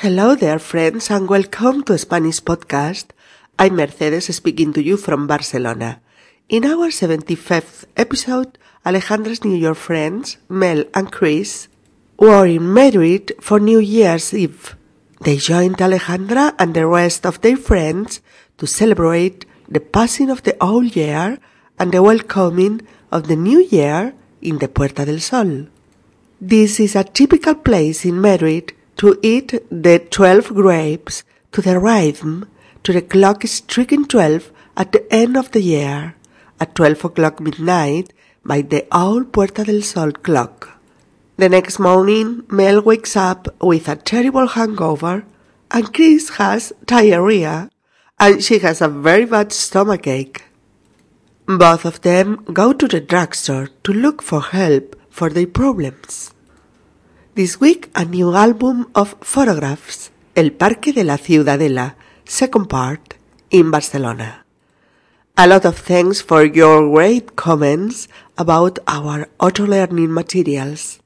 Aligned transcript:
Hello 0.00 0.34
there, 0.34 0.58
friends, 0.58 1.10
and 1.10 1.26
welcome 1.26 1.82
to 1.84 1.96
Spanish 1.96 2.42
Podcast. 2.42 3.06
I'm 3.58 3.76
Mercedes 3.76 4.26
speaking 4.36 4.74
to 4.74 4.82
you 4.82 4.98
from 4.98 5.26
Barcelona. 5.26 6.02
In 6.50 6.66
our 6.66 6.88
75th 6.88 7.86
episode, 7.96 8.58
Alejandra's 8.84 9.42
New 9.42 9.56
York 9.56 9.78
friends, 9.78 10.36
Mel 10.50 10.84
and 10.92 11.10
Chris, 11.10 11.68
were 12.18 12.44
in 12.44 12.74
Madrid 12.74 13.32
for 13.40 13.58
New 13.58 13.78
Year's 13.78 14.34
Eve. 14.34 14.76
They 15.22 15.38
joined 15.38 15.78
Alejandra 15.78 16.54
and 16.58 16.74
the 16.74 16.86
rest 16.86 17.24
of 17.24 17.40
their 17.40 17.56
friends 17.56 18.20
to 18.58 18.66
celebrate 18.66 19.46
the 19.66 19.80
passing 19.80 20.28
of 20.28 20.42
the 20.42 20.62
old 20.62 20.94
year 20.94 21.38
and 21.78 21.90
the 21.90 22.02
welcoming 22.02 22.82
of 23.10 23.28
the 23.28 23.36
new 23.36 23.60
year 23.60 24.12
in 24.42 24.58
the 24.58 24.68
Puerta 24.68 25.06
del 25.06 25.20
Sol. 25.20 25.68
This 26.38 26.80
is 26.80 26.94
a 26.94 27.02
typical 27.02 27.54
place 27.54 28.04
in 28.04 28.20
Madrid 28.20 28.75
to 28.96 29.18
eat 29.22 29.62
the 29.70 29.98
twelve 29.98 30.48
grapes 30.54 31.22
to 31.52 31.60
the 31.60 31.78
rhythm 31.78 32.48
to 32.82 32.92
the 32.92 33.02
clock 33.02 33.42
striking 33.46 34.06
twelve 34.06 34.52
at 34.76 34.92
the 34.92 35.12
end 35.12 35.36
of 35.36 35.50
the 35.52 35.60
year, 35.60 36.14
at 36.60 36.74
twelve 36.74 37.04
o'clock 37.04 37.40
midnight 37.40 38.12
by 38.44 38.62
the 38.62 38.86
old 38.92 39.32
Puerta 39.32 39.64
del 39.64 39.82
Sol 39.82 40.12
clock. 40.12 40.78
The 41.36 41.48
next 41.48 41.78
morning, 41.78 42.44
Mel 42.48 42.80
wakes 42.80 43.16
up 43.16 43.48
with 43.60 43.88
a 43.88 43.96
terrible 43.96 44.46
hangover, 44.46 45.24
and 45.70 45.92
Chris 45.92 46.28
has 46.36 46.72
diarrhea, 46.84 47.70
and 48.18 48.42
she 48.42 48.60
has 48.60 48.80
a 48.80 48.88
very 48.88 49.26
bad 49.26 49.52
stomachache. 49.52 50.44
Both 51.46 51.84
of 51.84 52.00
them 52.02 52.44
go 52.52 52.72
to 52.72 52.88
the 52.88 53.00
drugstore 53.00 53.68
to 53.84 53.92
look 53.92 54.22
for 54.22 54.40
help 54.40 54.96
for 55.10 55.28
their 55.28 55.46
problems. 55.46 56.32
This 57.36 57.60
week, 57.60 57.90
a 57.94 58.06
new 58.06 58.34
album 58.34 58.88
of 58.94 59.14
photographs, 59.20 60.10
El 60.34 60.52
Parque 60.52 60.94
de 60.94 61.04
la 61.04 61.18
Ciudadela, 61.18 61.96
second 62.24 62.66
part, 62.66 63.18
in 63.50 63.70
Barcelona. 63.70 64.46
A 65.36 65.46
lot 65.46 65.66
of 65.66 65.76
thanks 65.76 66.22
for 66.22 66.46
your 66.46 66.90
great 66.90 67.36
comments 67.36 68.08
about 68.38 68.78
our 68.86 69.28
auto 69.38 69.66
learning 69.66 70.14
materials. 70.14 71.00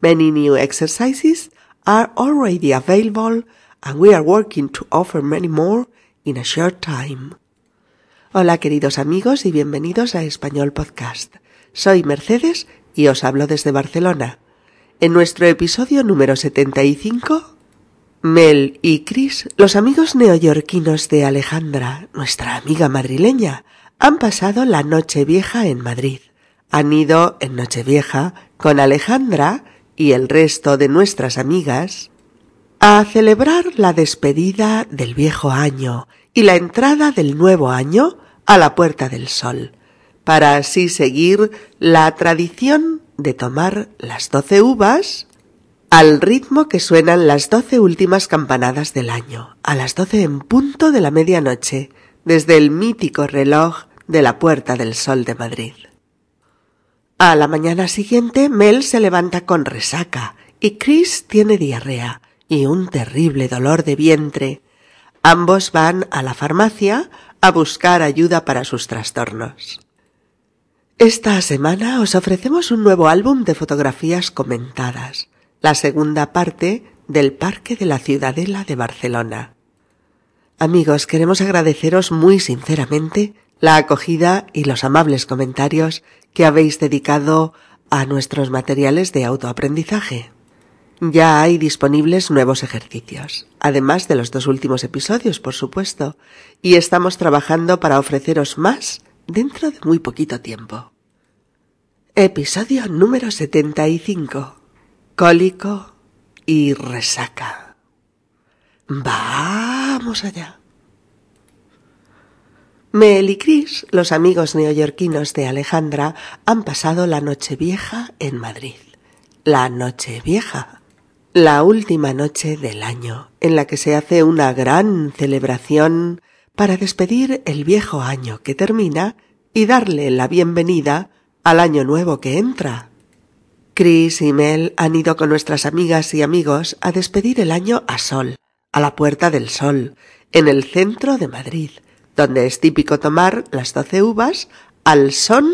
Many 0.00 0.30
new 0.30 0.56
exercises 0.56 1.50
are 1.84 2.12
already 2.16 2.70
available 2.70 3.42
and 3.82 3.98
we 3.98 4.14
are 4.14 4.22
working 4.22 4.68
to 4.68 4.86
offer 4.92 5.20
many 5.20 5.48
more 5.48 5.88
in 6.24 6.36
a 6.36 6.44
short 6.44 6.80
time. 6.80 7.34
Hola 8.32 8.58
queridos 8.58 9.00
amigos 9.00 9.44
y 9.46 9.50
bienvenidos 9.50 10.14
a 10.14 10.22
Español 10.22 10.72
Podcast. 10.72 11.38
Soy 11.72 12.04
Mercedes 12.04 12.68
y 12.94 13.08
os 13.08 13.24
hablo 13.24 13.48
desde 13.48 13.72
Barcelona. 13.72 14.38
En 15.02 15.12
nuestro 15.12 15.46
episodio 15.46 16.04
número 16.04 16.36
75, 16.36 17.56
Mel 18.22 18.78
y 18.82 19.00
Chris, 19.00 19.48
los 19.56 19.74
amigos 19.74 20.14
neoyorquinos 20.14 21.08
de 21.08 21.24
Alejandra, 21.24 22.06
nuestra 22.14 22.54
amiga 22.54 22.88
madrileña, 22.88 23.64
han 23.98 24.20
pasado 24.20 24.64
la 24.64 24.84
noche 24.84 25.24
vieja 25.24 25.66
en 25.66 25.80
Madrid. 25.80 26.20
Han 26.70 26.92
ido 26.92 27.36
en 27.40 27.56
Nochevieja 27.56 28.34
con 28.56 28.78
Alejandra 28.78 29.64
y 29.96 30.12
el 30.12 30.28
resto 30.28 30.76
de 30.76 30.86
nuestras 30.86 31.36
amigas 31.36 32.12
a 32.78 33.04
celebrar 33.04 33.64
la 33.74 33.92
despedida 33.92 34.86
del 34.88 35.16
viejo 35.16 35.50
año 35.50 36.06
y 36.32 36.44
la 36.44 36.54
entrada 36.54 37.10
del 37.10 37.36
nuevo 37.36 37.70
año 37.70 38.18
a 38.46 38.56
la 38.56 38.76
Puerta 38.76 39.08
del 39.08 39.26
Sol, 39.26 39.72
para 40.22 40.54
así 40.54 40.88
seguir 40.88 41.50
la 41.80 42.14
tradición 42.14 43.01
de 43.16 43.34
tomar 43.34 43.88
las 43.98 44.30
doce 44.30 44.62
uvas 44.62 45.26
al 45.90 46.20
ritmo 46.20 46.68
que 46.68 46.80
suenan 46.80 47.26
las 47.26 47.50
doce 47.50 47.78
últimas 47.78 48.26
campanadas 48.26 48.94
del 48.94 49.10
año, 49.10 49.56
a 49.62 49.74
las 49.74 49.94
doce 49.94 50.22
en 50.22 50.40
punto 50.40 50.90
de 50.90 51.02
la 51.02 51.10
medianoche, 51.10 51.90
desde 52.24 52.56
el 52.56 52.70
mítico 52.70 53.26
reloj 53.26 53.84
de 54.08 54.22
la 54.22 54.38
Puerta 54.38 54.76
del 54.76 54.94
Sol 54.94 55.24
de 55.24 55.34
Madrid. 55.34 55.74
A 57.18 57.36
la 57.36 57.46
mañana 57.46 57.88
siguiente 57.88 58.48
Mel 58.48 58.82
se 58.82 59.00
levanta 59.00 59.42
con 59.42 59.64
resaca 59.64 60.34
y 60.60 60.78
Chris 60.78 61.26
tiene 61.28 61.58
diarrea 61.58 62.22
y 62.48 62.66
un 62.66 62.88
terrible 62.88 63.48
dolor 63.48 63.84
de 63.84 63.96
vientre. 63.96 64.62
Ambos 65.22 65.72
van 65.72 66.06
a 66.10 66.22
la 66.22 66.34
farmacia 66.34 67.10
a 67.40 67.50
buscar 67.50 68.02
ayuda 68.02 68.44
para 68.44 68.64
sus 68.64 68.86
trastornos. 68.86 69.80
Esta 70.98 71.40
semana 71.40 72.00
os 72.00 72.14
ofrecemos 72.14 72.70
un 72.70 72.84
nuevo 72.84 73.08
álbum 73.08 73.44
de 73.44 73.56
fotografías 73.56 74.30
comentadas, 74.30 75.28
la 75.60 75.74
segunda 75.74 76.32
parte 76.32 76.84
del 77.08 77.32
Parque 77.32 77.74
de 77.74 77.86
la 77.86 77.98
Ciudadela 77.98 78.62
de 78.64 78.76
Barcelona. 78.76 79.54
Amigos, 80.60 81.08
queremos 81.08 81.40
agradeceros 81.40 82.12
muy 82.12 82.38
sinceramente 82.38 83.34
la 83.58 83.76
acogida 83.76 84.46
y 84.52 84.64
los 84.64 84.84
amables 84.84 85.26
comentarios 85.26 86.04
que 86.34 86.44
habéis 86.44 86.78
dedicado 86.78 87.52
a 87.90 88.06
nuestros 88.06 88.50
materiales 88.50 89.12
de 89.12 89.24
autoaprendizaje. 89.24 90.30
Ya 91.00 91.42
hay 91.42 91.58
disponibles 91.58 92.30
nuevos 92.30 92.62
ejercicios, 92.62 93.48
además 93.58 94.06
de 94.06 94.14
los 94.14 94.30
dos 94.30 94.46
últimos 94.46 94.84
episodios, 94.84 95.40
por 95.40 95.54
supuesto, 95.54 96.16
y 96.60 96.76
estamos 96.76 97.18
trabajando 97.18 97.80
para 97.80 97.98
ofreceros 97.98 98.56
más 98.56 99.00
dentro 99.26 99.70
de 99.70 99.78
muy 99.84 99.98
poquito 99.98 100.40
tiempo. 100.40 100.92
Episodio 102.14 102.86
número 102.88 103.30
75. 103.30 104.56
Cólico 105.16 105.94
y 106.46 106.74
resaca. 106.74 107.76
Vamos 108.88 110.24
allá. 110.24 110.58
Mel 112.92 113.30
y 113.30 113.38
Chris, 113.38 113.86
los 113.90 114.12
amigos 114.12 114.54
neoyorquinos 114.54 115.32
de 115.32 115.46
Alejandra, 115.46 116.14
han 116.44 116.62
pasado 116.62 117.06
la 117.06 117.20
noche 117.22 117.56
vieja 117.56 118.12
en 118.18 118.36
Madrid. 118.36 118.76
La 119.44 119.70
noche 119.70 120.20
vieja 120.22 120.82
la 121.34 121.62
última 121.62 122.12
noche 122.12 122.58
del 122.58 122.82
año, 122.82 123.30
en 123.40 123.56
la 123.56 123.66
que 123.66 123.78
se 123.78 123.96
hace 123.96 124.22
una 124.22 124.52
gran 124.52 125.12
celebración 125.16 126.20
para 126.56 126.76
despedir 126.76 127.42
el 127.46 127.64
viejo 127.64 128.02
año 128.02 128.42
que 128.42 128.54
termina 128.54 129.16
y 129.54 129.66
darle 129.66 130.10
la 130.10 130.28
bienvenida 130.28 131.10
al 131.44 131.60
año 131.60 131.84
nuevo 131.84 132.20
que 132.20 132.38
entra. 132.38 132.88
Chris 133.74 134.20
y 134.20 134.32
Mel 134.32 134.74
han 134.76 134.94
ido 134.94 135.16
con 135.16 135.30
nuestras 135.30 135.64
amigas 135.64 136.12
y 136.14 136.22
amigos 136.22 136.76
a 136.80 136.92
despedir 136.92 137.40
el 137.40 137.50
año 137.50 137.84
a 137.88 137.98
Sol, 137.98 138.36
a 138.70 138.80
la 138.80 138.94
Puerta 138.96 139.30
del 139.30 139.48
Sol, 139.48 139.96
en 140.32 140.48
el 140.48 140.64
centro 140.64 141.16
de 141.16 141.28
Madrid, 141.28 141.70
donde 142.16 142.46
es 142.46 142.60
típico 142.60 143.00
tomar 143.00 143.44
las 143.50 143.72
doce 143.72 144.02
uvas 144.02 144.48
al 144.84 145.12
son 145.12 145.50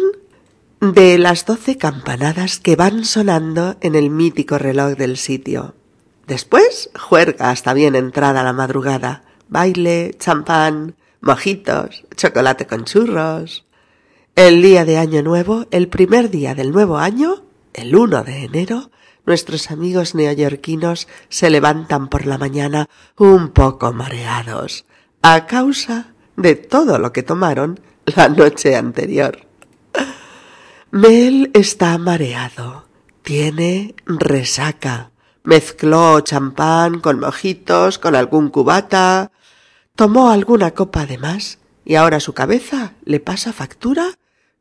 de 0.80 1.18
las 1.18 1.44
doce 1.44 1.76
campanadas 1.76 2.58
que 2.58 2.76
van 2.76 3.04
sonando 3.04 3.76
en 3.80 3.94
el 3.94 4.10
mítico 4.10 4.58
reloj 4.58 4.96
del 4.96 5.16
sitio. 5.16 5.74
Después, 6.26 6.90
juerga 6.98 7.50
hasta 7.50 7.72
bien 7.72 7.94
entrada 7.94 8.42
la 8.42 8.52
madrugada, 8.52 9.24
baile, 9.48 10.14
champán, 10.18 10.96
mojitos, 11.20 12.04
chocolate 12.16 12.66
con 12.66 12.84
churros. 12.84 13.64
El 14.36 14.62
día 14.62 14.84
de 14.84 14.98
Año 14.98 15.22
Nuevo, 15.22 15.66
el 15.70 15.88
primer 15.88 16.30
día 16.30 16.54
del 16.54 16.70
nuevo 16.70 16.98
año, 16.98 17.42
el 17.74 17.94
1 17.94 18.24
de 18.24 18.44
enero, 18.44 18.90
nuestros 19.26 19.70
amigos 19.70 20.14
neoyorquinos 20.14 21.08
se 21.28 21.50
levantan 21.50 22.08
por 22.08 22.24
la 22.26 22.38
mañana 22.38 22.88
un 23.16 23.48
poco 23.48 23.92
mareados, 23.92 24.86
a 25.22 25.46
causa 25.46 26.14
de 26.36 26.54
todo 26.54 26.98
lo 26.98 27.12
que 27.12 27.22
tomaron 27.22 27.80
la 28.16 28.28
noche 28.28 28.76
anterior. 28.76 29.46
Mel 30.90 31.50
está 31.52 31.98
mareado, 31.98 32.86
tiene 33.22 33.94
resaca, 34.06 35.10
mezcló 35.42 36.20
champán 36.20 37.00
con 37.00 37.20
mojitos, 37.20 37.98
con 37.98 38.14
algún 38.14 38.48
cubata, 38.48 39.32
tomó 39.98 40.30
alguna 40.30 40.70
copa 40.70 41.06
de 41.06 41.18
más 41.18 41.58
y 41.84 41.96
ahora 41.96 42.20
su 42.20 42.32
cabeza 42.32 42.92
le 43.04 43.18
pasa 43.18 43.52
factura 43.52 44.14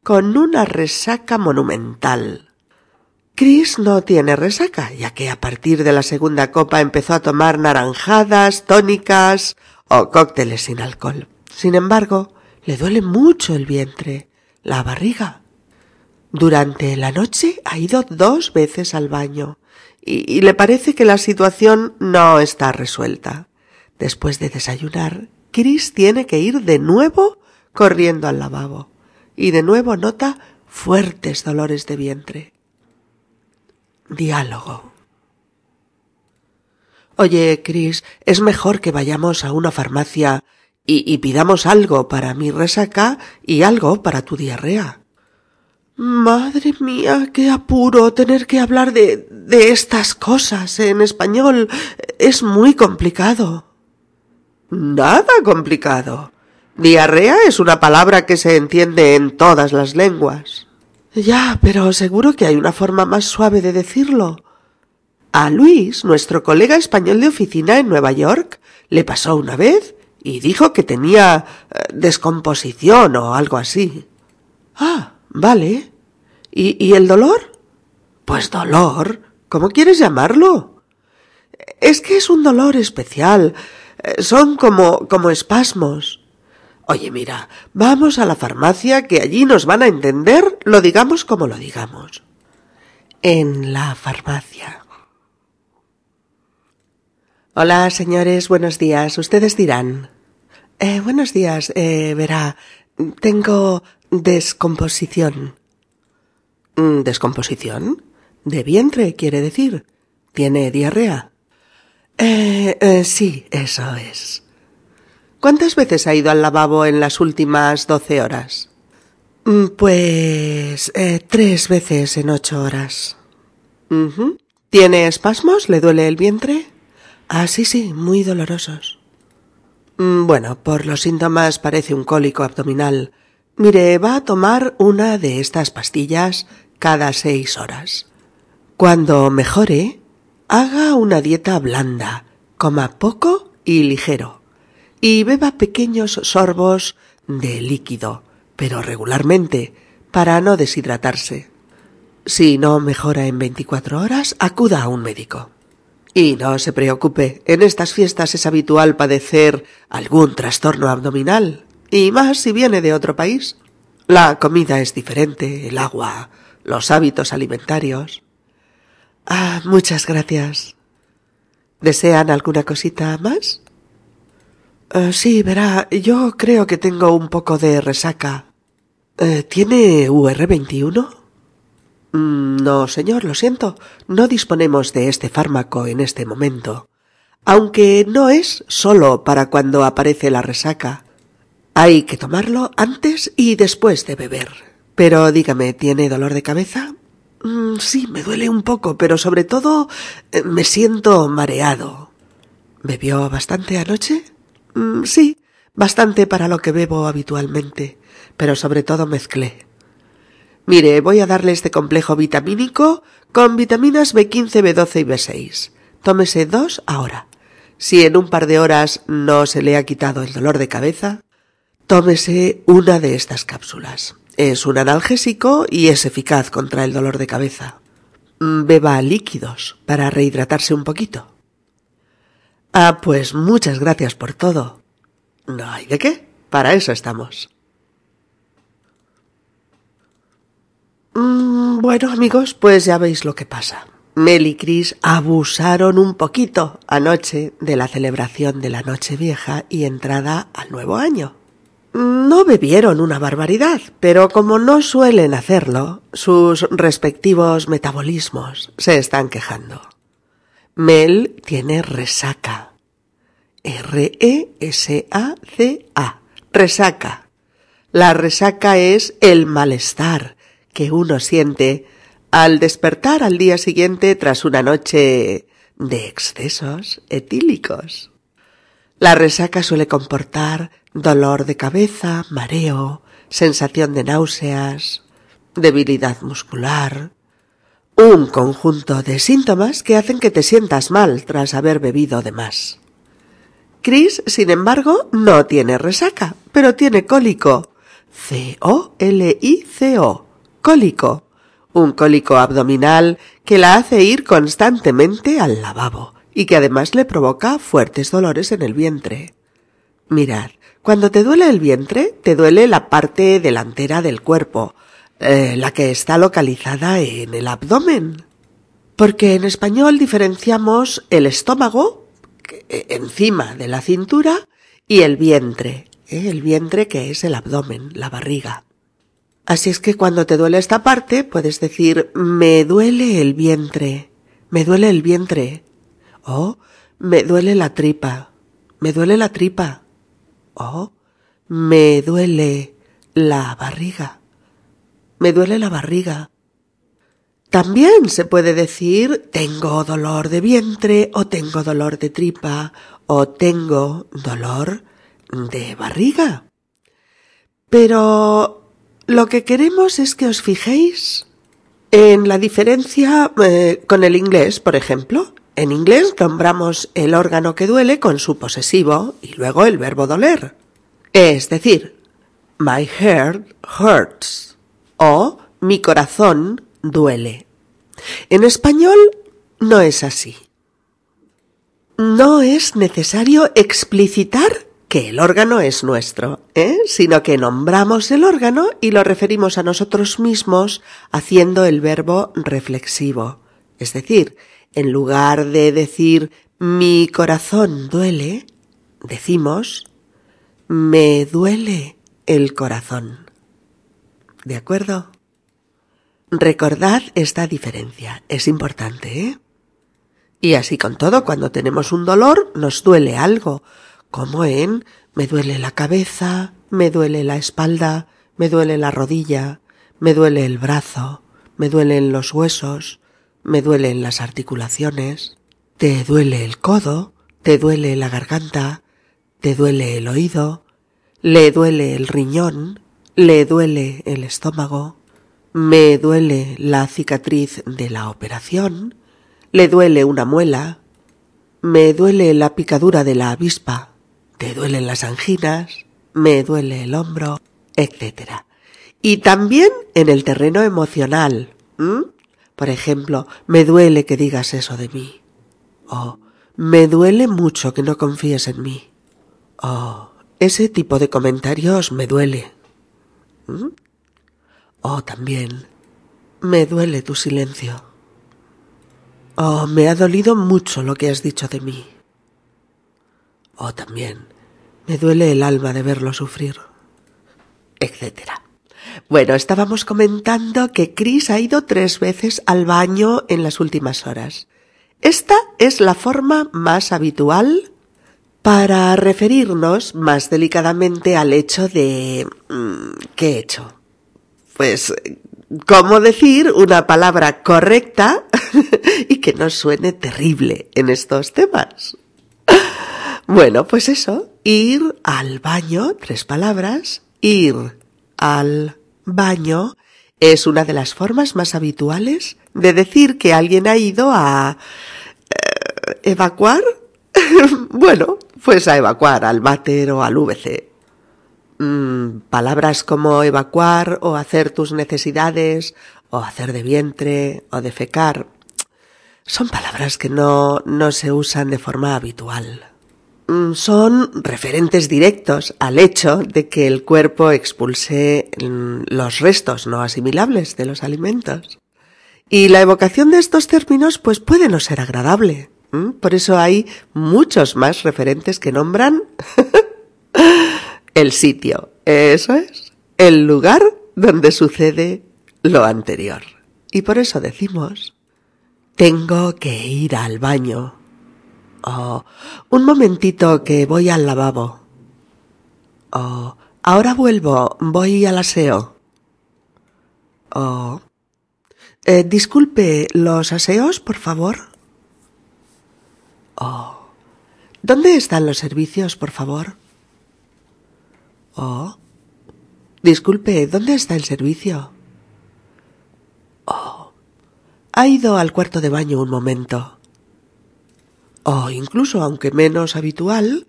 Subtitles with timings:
[0.04, 2.50] con una resaca monumental.
[3.36, 7.60] Chris no tiene resaca, ya que a partir de la segunda copa empezó a tomar
[7.60, 9.58] naranjadas, tónicas
[9.88, 11.28] o cócteles sin alcohol.
[11.56, 12.34] Sin embargo,
[12.66, 14.30] le duele mucho el vientre,
[14.64, 15.44] la barriga
[16.32, 19.60] durante la noche ha ido dos veces al baño
[20.02, 23.50] y, le parece que la situación no está resuelta.
[24.00, 27.40] Después de desayunar, Chris tiene que ir de nuevo
[27.74, 28.90] corriendo al lavabo
[29.36, 32.54] y de nuevo nota fuertes dolores de vientre.
[34.10, 34.92] Diálogo.
[37.16, 40.44] Oye, Chris, es mejor que vayamos a una farmacia
[40.90, 45.02] y, pidamos algo para mi resaca y algo para tu diarrea.
[45.98, 51.68] Madre mía, qué apuro tener que hablar de estas cosas en español.
[52.20, 53.67] Es muy complicado.
[54.70, 56.32] Nada complicado.
[56.76, 60.68] Diarrea es una palabra que se entiende en todas las lenguas.
[61.14, 64.44] Ya, pero seguro que hay una forma más suave de decirlo.
[65.32, 68.60] A Luis, nuestro colega español de oficina en Nueva York,
[68.90, 74.08] le pasó una vez y dijo que tenía eh, descomposición o algo así.
[74.76, 75.92] Ah, vale.
[76.52, 77.60] ¿Y, ¿Y el dolor?
[78.26, 79.22] Pues dolor.
[79.50, 80.84] ¿Cómo quieres llamarlo?
[81.80, 83.54] Es que es un dolor especial.
[84.04, 86.22] Eh, son como, como espasmos.
[86.88, 91.48] Oye, mira, vamos a la farmacia que allí nos van a entender, lo digamos como
[91.48, 92.24] lo digamos.
[93.22, 94.86] En la farmacia.
[97.54, 99.18] Hola, señores, buenos días.
[99.18, 100.12] Ustedes dirán.
[100.80, 102.56] Eh, buenos días, eh, verá,
[103.20, 105.56] tengo descomposición.
[106.76, 108.04] Mm, ¿Descomposición?
[108.46, 109.88] De vientre, quiere decir.
[110.34, 111.32] ¿Tiene diarrea?
[112.18, 114.44] Eh, eh, sí, eso es.
[115.40, 118.70] ¿Cuántas veces ha ido al lavabo en las últimas doce horas?
[119.46, 123.18] Mm, pues eh, tres veces en ocho horas.
[124.70, 125.70] ¿Tiene espasmos?
[125.70, 126.68] ¿Le duele el vientre?
[127.30, 129.00] Ah, sí, sí, muy dolorosos.
[129.98, 133.12] Mm, bueno, por los síntomas parece un cólico abdominal.
[133.56, 136.48] Mire, va a tomar una de estas pastillas
[136.80, 138.08] cada seis horas.
[138.76, 140.00] Cuando mejore,
[140.48, 142.26] haga una dieta blanda,
[142.58, 144.42] coma poco y ligero,
[145.02, 146.96] y beba pequeños sorbos
[147.28, 148.24] de líquido,
[148.56, 149.74] pero regularmente,
[150.12, 151.50] para no deshidratarse.
[152.26, 155.50] Si no mejora en veinticuatro horas, acuda a un médico.
[156.14, 162.40] Y no se preocupe, en estas fiestas es habitual padecer algún trastorno abdominal, y más
[162.40, 163.58] si viene de otro país.
[164.08, 166.30] La comida es diferente, el agua,
[166.64, 168.24] los hábitos alimentarios.
[169.30, 170.76] Ah, muchas gracias.
[171.82, 173.62] ¿Desean alguna cosita más?
[174.96, 178.46] Uh, sí, verá, yo creo que tengo un poco de resaca.
[179.20, 181.10] Uh, ¿Tiene UR21?
[182.14, 183.76] Mm, no, señor, lo siento.
[184.08, 186.88] No disponemos de este fármaco en este momento.
[187.44, 191.04] Aunque no es solo para cuando aparece la resaca.
[191.74, 194.48] Hay que tomarlo antes y después de beber.
[194.96, 196.96] Pero dígame, ¿tiene dolor de cabeza?
[197.44, 199.90] Mm, sí, me duele un poco, pero sobre todo
[200.32, 202.12] eh, me siento mareado.
[202.84, 204.24] ¿Bebió bastante anoche?
[204.74, 205.38] Mm, sí,
[205.74, 207.98] bastante para lo que bebo habitualmente,
[208.36, 209.66] pero sobre todo mezclé.
[210.66, 215.72] Mire, voy a darle este complejo vitamínico con vitaminas B15, B12 y B6.
[216.04, 217.28] Tómese dos ahora.
[217.78, 221.22] Si en un par de horas no se le ha quitado el dolor de cabeza,
[221.86, 224.16] tómese una de estas cápsulas.
[224.38, 227.80] Es un analgésico y es eficaz contra el dolor de cabeza.
[228.40, 231.34] Beba líquidos para rehidratarse un poquito.
[232.72, 234.84] Ah, pues muchas gracias por todo.
[235.48, 236.28] No hay de qué.
[236.52, 237.50] Para eso estamos.
[241.16, 243.88] Mm, bueno, amigos, pues ya veis lo que pasa.
[244.14, 249.86] Mel y Chris abusaron un poquito anoche de la celebración de la Noche Vieja y
[249.86, 251.36] entrada al nuevo año.
[251.94, 259.82] No bebieron una barbaridad, pero como no suelen hacerlo, sus respectivos metabolismos se están quejando.
[260.76, 262.74] Mel tiene resaca.
[263.64, 264.50] R-E-S-A-C-A.
[266.54, 267.30] Resaca.
[267.92, 270.38] La resaca es el malestar,
[270.74, 271.88] que uno siente
[272.32, 278.12] al despertar al día siguiente tras una noche de excesos etílicos.
[279.00, 285.04] La resaca suele comportar dolor de cabeza, mareo, sensación de náuseas,
[285.56, 287.12] debilidad muscular,
[287.96, 292.80] un conjunto de síntomas que hacen que te sientas mal tras haber bebido de más.
[293.82, 297.72] Chris, sin embargo, no tiene resaca, pero tiene cólico.
[298.12, 298.68] C-O-L-I-C-O
[300.68, 301.24] cólico,
[301.72, 307.58] un cólico abdominal que la hace ir constantemente al lavabo y que además le provoca
[307.58, 309.34] fuertes dolores en el vientre.
[310.10, 310.52] Mirad,
[310.88, 314.74] cuando te duele el vientre, te duele la parte delantera del cuerpo,
[315.20, 318.24] eh, la que está localizada en el abdomen.
[318.96, 322.08] Porque en español diferenciamos el estómago,
[322.70, 324.48] eh, encima de la cintura,
[324.88, 328.64] y el vientre, eh, el vientre que es el abdomen, la barriga.
[329.46, 334.10] Así es que cuando te duele esta parte, puedes decir me duele el vientre,
[334.50, 335.66] me duele el vientre.
[336.24, 336.60] O
[336.98, 338.32] me duele la tripa,
[338.80, 339.84] me duele la tripa.
[340.60, 340.92] O
[341.48, 342.76] me duele
[343.14, 344.20] la barriga,
[345.20, 346.30] me duele la barriga.
[347.50, 352.74] También se puede decir tengo dolor de vientre o tengo dolor de tripa
[353.06, 354.84] o tengo dolor
[355.32, 356.46] de barriga.
[357.70, 358.72] Pero
[359.06, 361.28] lo que queremos es que os fijéis
[361.92, 365.34] en la diferencia eh, con el inglés, por ejemplo.
[365.58, 370.54] En inglés nombramos el órgano que duele con su posesivo y luego el verbo doler.
[371.14, 371.96] Es decir,
[372.60, 374.56] my heart hurts
[374.98, 377.48] o mi corazón duele.
[378.30, 379.00] En español
[379.60, 380.38] no es así.
[381.98, 386.78] No es necesario explicitar que el órgano es nuestro, ¿eh?
[386.86, 393.40] sino que nombramos el órgano y lo referimos a nosotros mismos haciendo el verbo reflexivo.
[393.80, 394.38] Es decir,
[394.78, 398.46] en lugar de decir mi corazón duele,
[399.02, 399.86] decimos
[400.68, 403.32] me duele el corazón.
[404.46, 405.12] ¿De acuerdo?
[406.30, 409.40] Recordad esta diferencia, es importante, ¿eh?
[410.42, 413.64] Y así con todo, cuando tenemos un dolor, nos duele algo,
[414.12, 419.60] como en me duele la cabeza, me duele la espalda, me duele la rodilla,
[420.00, 421.24] me duele el brazo,
[421.56, 423.00] me duelen los huesos,
[423.48, 425.38] me duelen las articulaciones,
[425.78, 427.14] te duele el codo,
[427.44, 428.84] te duele la garganta,
[429.40, 430.66] te duele el oído,
[431.22, 432.82] le duele el riñón,
[433.16, 434.98] le duele el estómago,
[435.54, 438.96] me duele la cicatriz de la operación,
[439.54, 440.80] le duele una muela,
[441.62, 443.94] me duele la picadura de la avispa,
[444.38, 447.40] te duelen las anginas, me duele el hombro,
[447.78, 448.30] etc.
[449.02, 451.54] Y también en el terreno emocional.
[452.58, 455.22] Por ejemplo, me duele que digas eso de mí.
[455.88, 456.18] O
[456.56, 458.90] me duele mucho que no confíes en mí.
[459.62, 460.10] O
[460.40, 462.52] ese tipo de comentarios me duele.
[464.82, 465.68] O también
[466.42, 467.84] me duele tu silencio.
[469.36, 471.86] O me ha dolido mucho lo que has dicho de mí.
[473.56, 474.30] O también,
[474.88, 476.60] me duele el alma de verlo sufrir,
[477.80, 478.47] etcétera.
[479.10, 484.48] Bueno, estábamos comentando que Chris ha ido tres veces al baño en las últimas horas.
[485.02, 487.72] Esta es la forma más habitual
[488.42, 492.28] para referirnos más delicadamente al hecho de...
[492.50, 493.74] Mm, ¿Qué he hecho?
[494.56, 494.94] Pues,
[495.68, 498.26] ¿cómo decir una palabra correcta
[499.10, 501.98] y que no suene terrible en estos temas?
[503.28, 507.78] Bueno, pues eso, ir al baño, tres palabras, ir
[508.18, 508.77] al
[509.08, 509.76] baño
[510.20, 514.58] es una de las formas más habituales de decir que alguien ha ido a
[515.30, 516.62] eh, evacuar.
[517.70, 520.70] bueno, pues a evacuar al váter o al VC.
[521.60, 525.74] Mm, palabras como evacuar o hacer tus necesidades
[526.10, 528.28] o hacer de vientre o defecar
[529.26, 532.67] son palabras que no, no se usan de forma habitual.
[533.28, 539.82] Mm, son referentes directos al hecho de que el cuerpo expulse mm, los restos no
[539.82, 541.60] asimilables de los alimentos.
[542.30, 545.50] Y la evocación de estos términos pues puede no ser agradable.
[546.00, 549.04] Por eso hay muchos más referentes que nombran
[550.94, 551.72] el sitio.
[551.86, 553.62] Eso es, el lugar
[553.96, 555.04] donde sucede
[555.44, 556.24] lo anterior.
[556.72, 557.94] Y por eso decimos,
[558.76, 560.77] tengo que ir al baño.
[561.64, 562.06] Oh,
[562.50, 564.60] un momentito que voy al lavabo.
[565.92, 568.76] Oh, ahora vuelvo, voy al aseo.
[570.34, 570.82] Oh.
[571.86, 574.50] Eh, disculpe, ¿los aseos, por favor?
[576.36, 576.90] Oh.
[577.64, 579.56] ¿Dónde están los servicios, por favor?
[581.36, 581.78] Oh.
[582.84, 584.72] Disculpe, ¿dónde está el servicio?
[586.46, 586.92] Oh.
[587.72, 589.77] Ha ido al cuarto de baño un momento
[591.30, 593.48] o incluso, aunque menos habitual,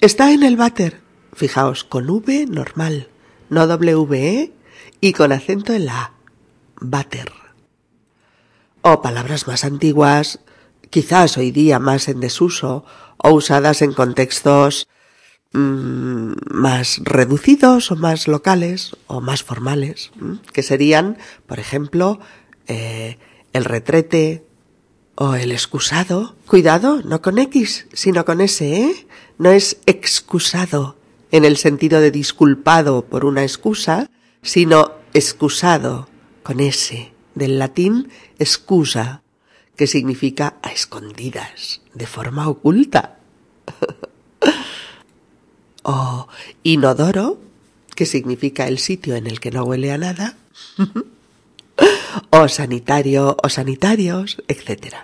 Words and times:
está 0.00 0.32
en 0.32 0.42
el 0.42 0.56
váter. 0.56 1.02
Fijaos, 1.34 1.84
con 1.84 2.08
V 2.08 2.46
normal, 2.48 3.08
no 3.50 3.66
W-E 3.66 4.54
y 5.02 5.12
con 5.12 5.32
acento 5.32 5.74
en 5.74 5.84
la 5.84 6.04
A. 6.04 6.12
O 8.80 9.02
palabras 9.02 9.46
más 9.46 9.64
antiguas, 9.64 10.40
quizás 10.88 11.36
hoy 11.36 11.50
día 11.50 11.78
más 11.78 12.08
en 12.08 12.20
desuso, 12.20 12.86
o 13.18 13.30
usadas 13.32 13.82
en 13.82 13.92
contextos 13.92 14.88
mm, 15.52 16.32
más 16.50 16.98
reducidos 17.04 17.90
o 17.90 17.96
más 17.96 18.26
locales 18.26 18.96
o 19.06 19.20
más 19.20 19.42
formales, 19.42 20.12
que 20.54 20.62
serían, 20.62 21.18
por 21.46 21.58
ejemplo, 21.58 22.20
eh, 22.68 23.18
el 23.52 23.66
retrete, 23.66 24.47
o 25.20 25.34
el 25.34 25.50
excusado. 25.50 26.36
Cuidado, 26.46 27.02
no 27.02 27.20
con 27.20 27.38
X, 27.38 27.88
sino 27.92 28.24
con 28.24 28.40
S, 28.40 28.64
¿eh? 28.64 29.06
No 29.36 29.50
es 29.50 29.78
excusado 29.86 30.96
en 31.32 31.44
el 31.44 31.56
sentido 31.56 32.00
de 32.00 32.12
disculpado 32.12 33.04
por 33.04 33.24
una 33.24 33.42
excusa, 33.42 34.08
sino 34.42 34.92
excusado 35.14 36.08
con 36.44 36.60
S, 36.60 37.12
del 37.34 37.58
latín 37.58 38.10
excusa, 38.38 39.22
que 39.76 39.88
significa 39.88 40.54
a 40.62 40.70
escondidas, 40.70 41.80
de 41.94 42.06
forma 42.06 42.48
oculta. 42.48 43.18
o 45.82 46.28
inodoro, 46.62 47.40
que 47.96 48.06
significa 48.06 48.68
el 48.68 48.78
sitio 48.78 49.16
en 49.16 49.26
el 49.26 49.40
que 49.40 49.50
no 49.50 49.64
huele 49.64 49.90
a 49.90 49.98
nada. 49.98 50.36
o 52.30 52.48
sanitario 52.48 53.36
o 53.42 53.48
sanitarios, 53.48 54.42
etc. 54.48 54.94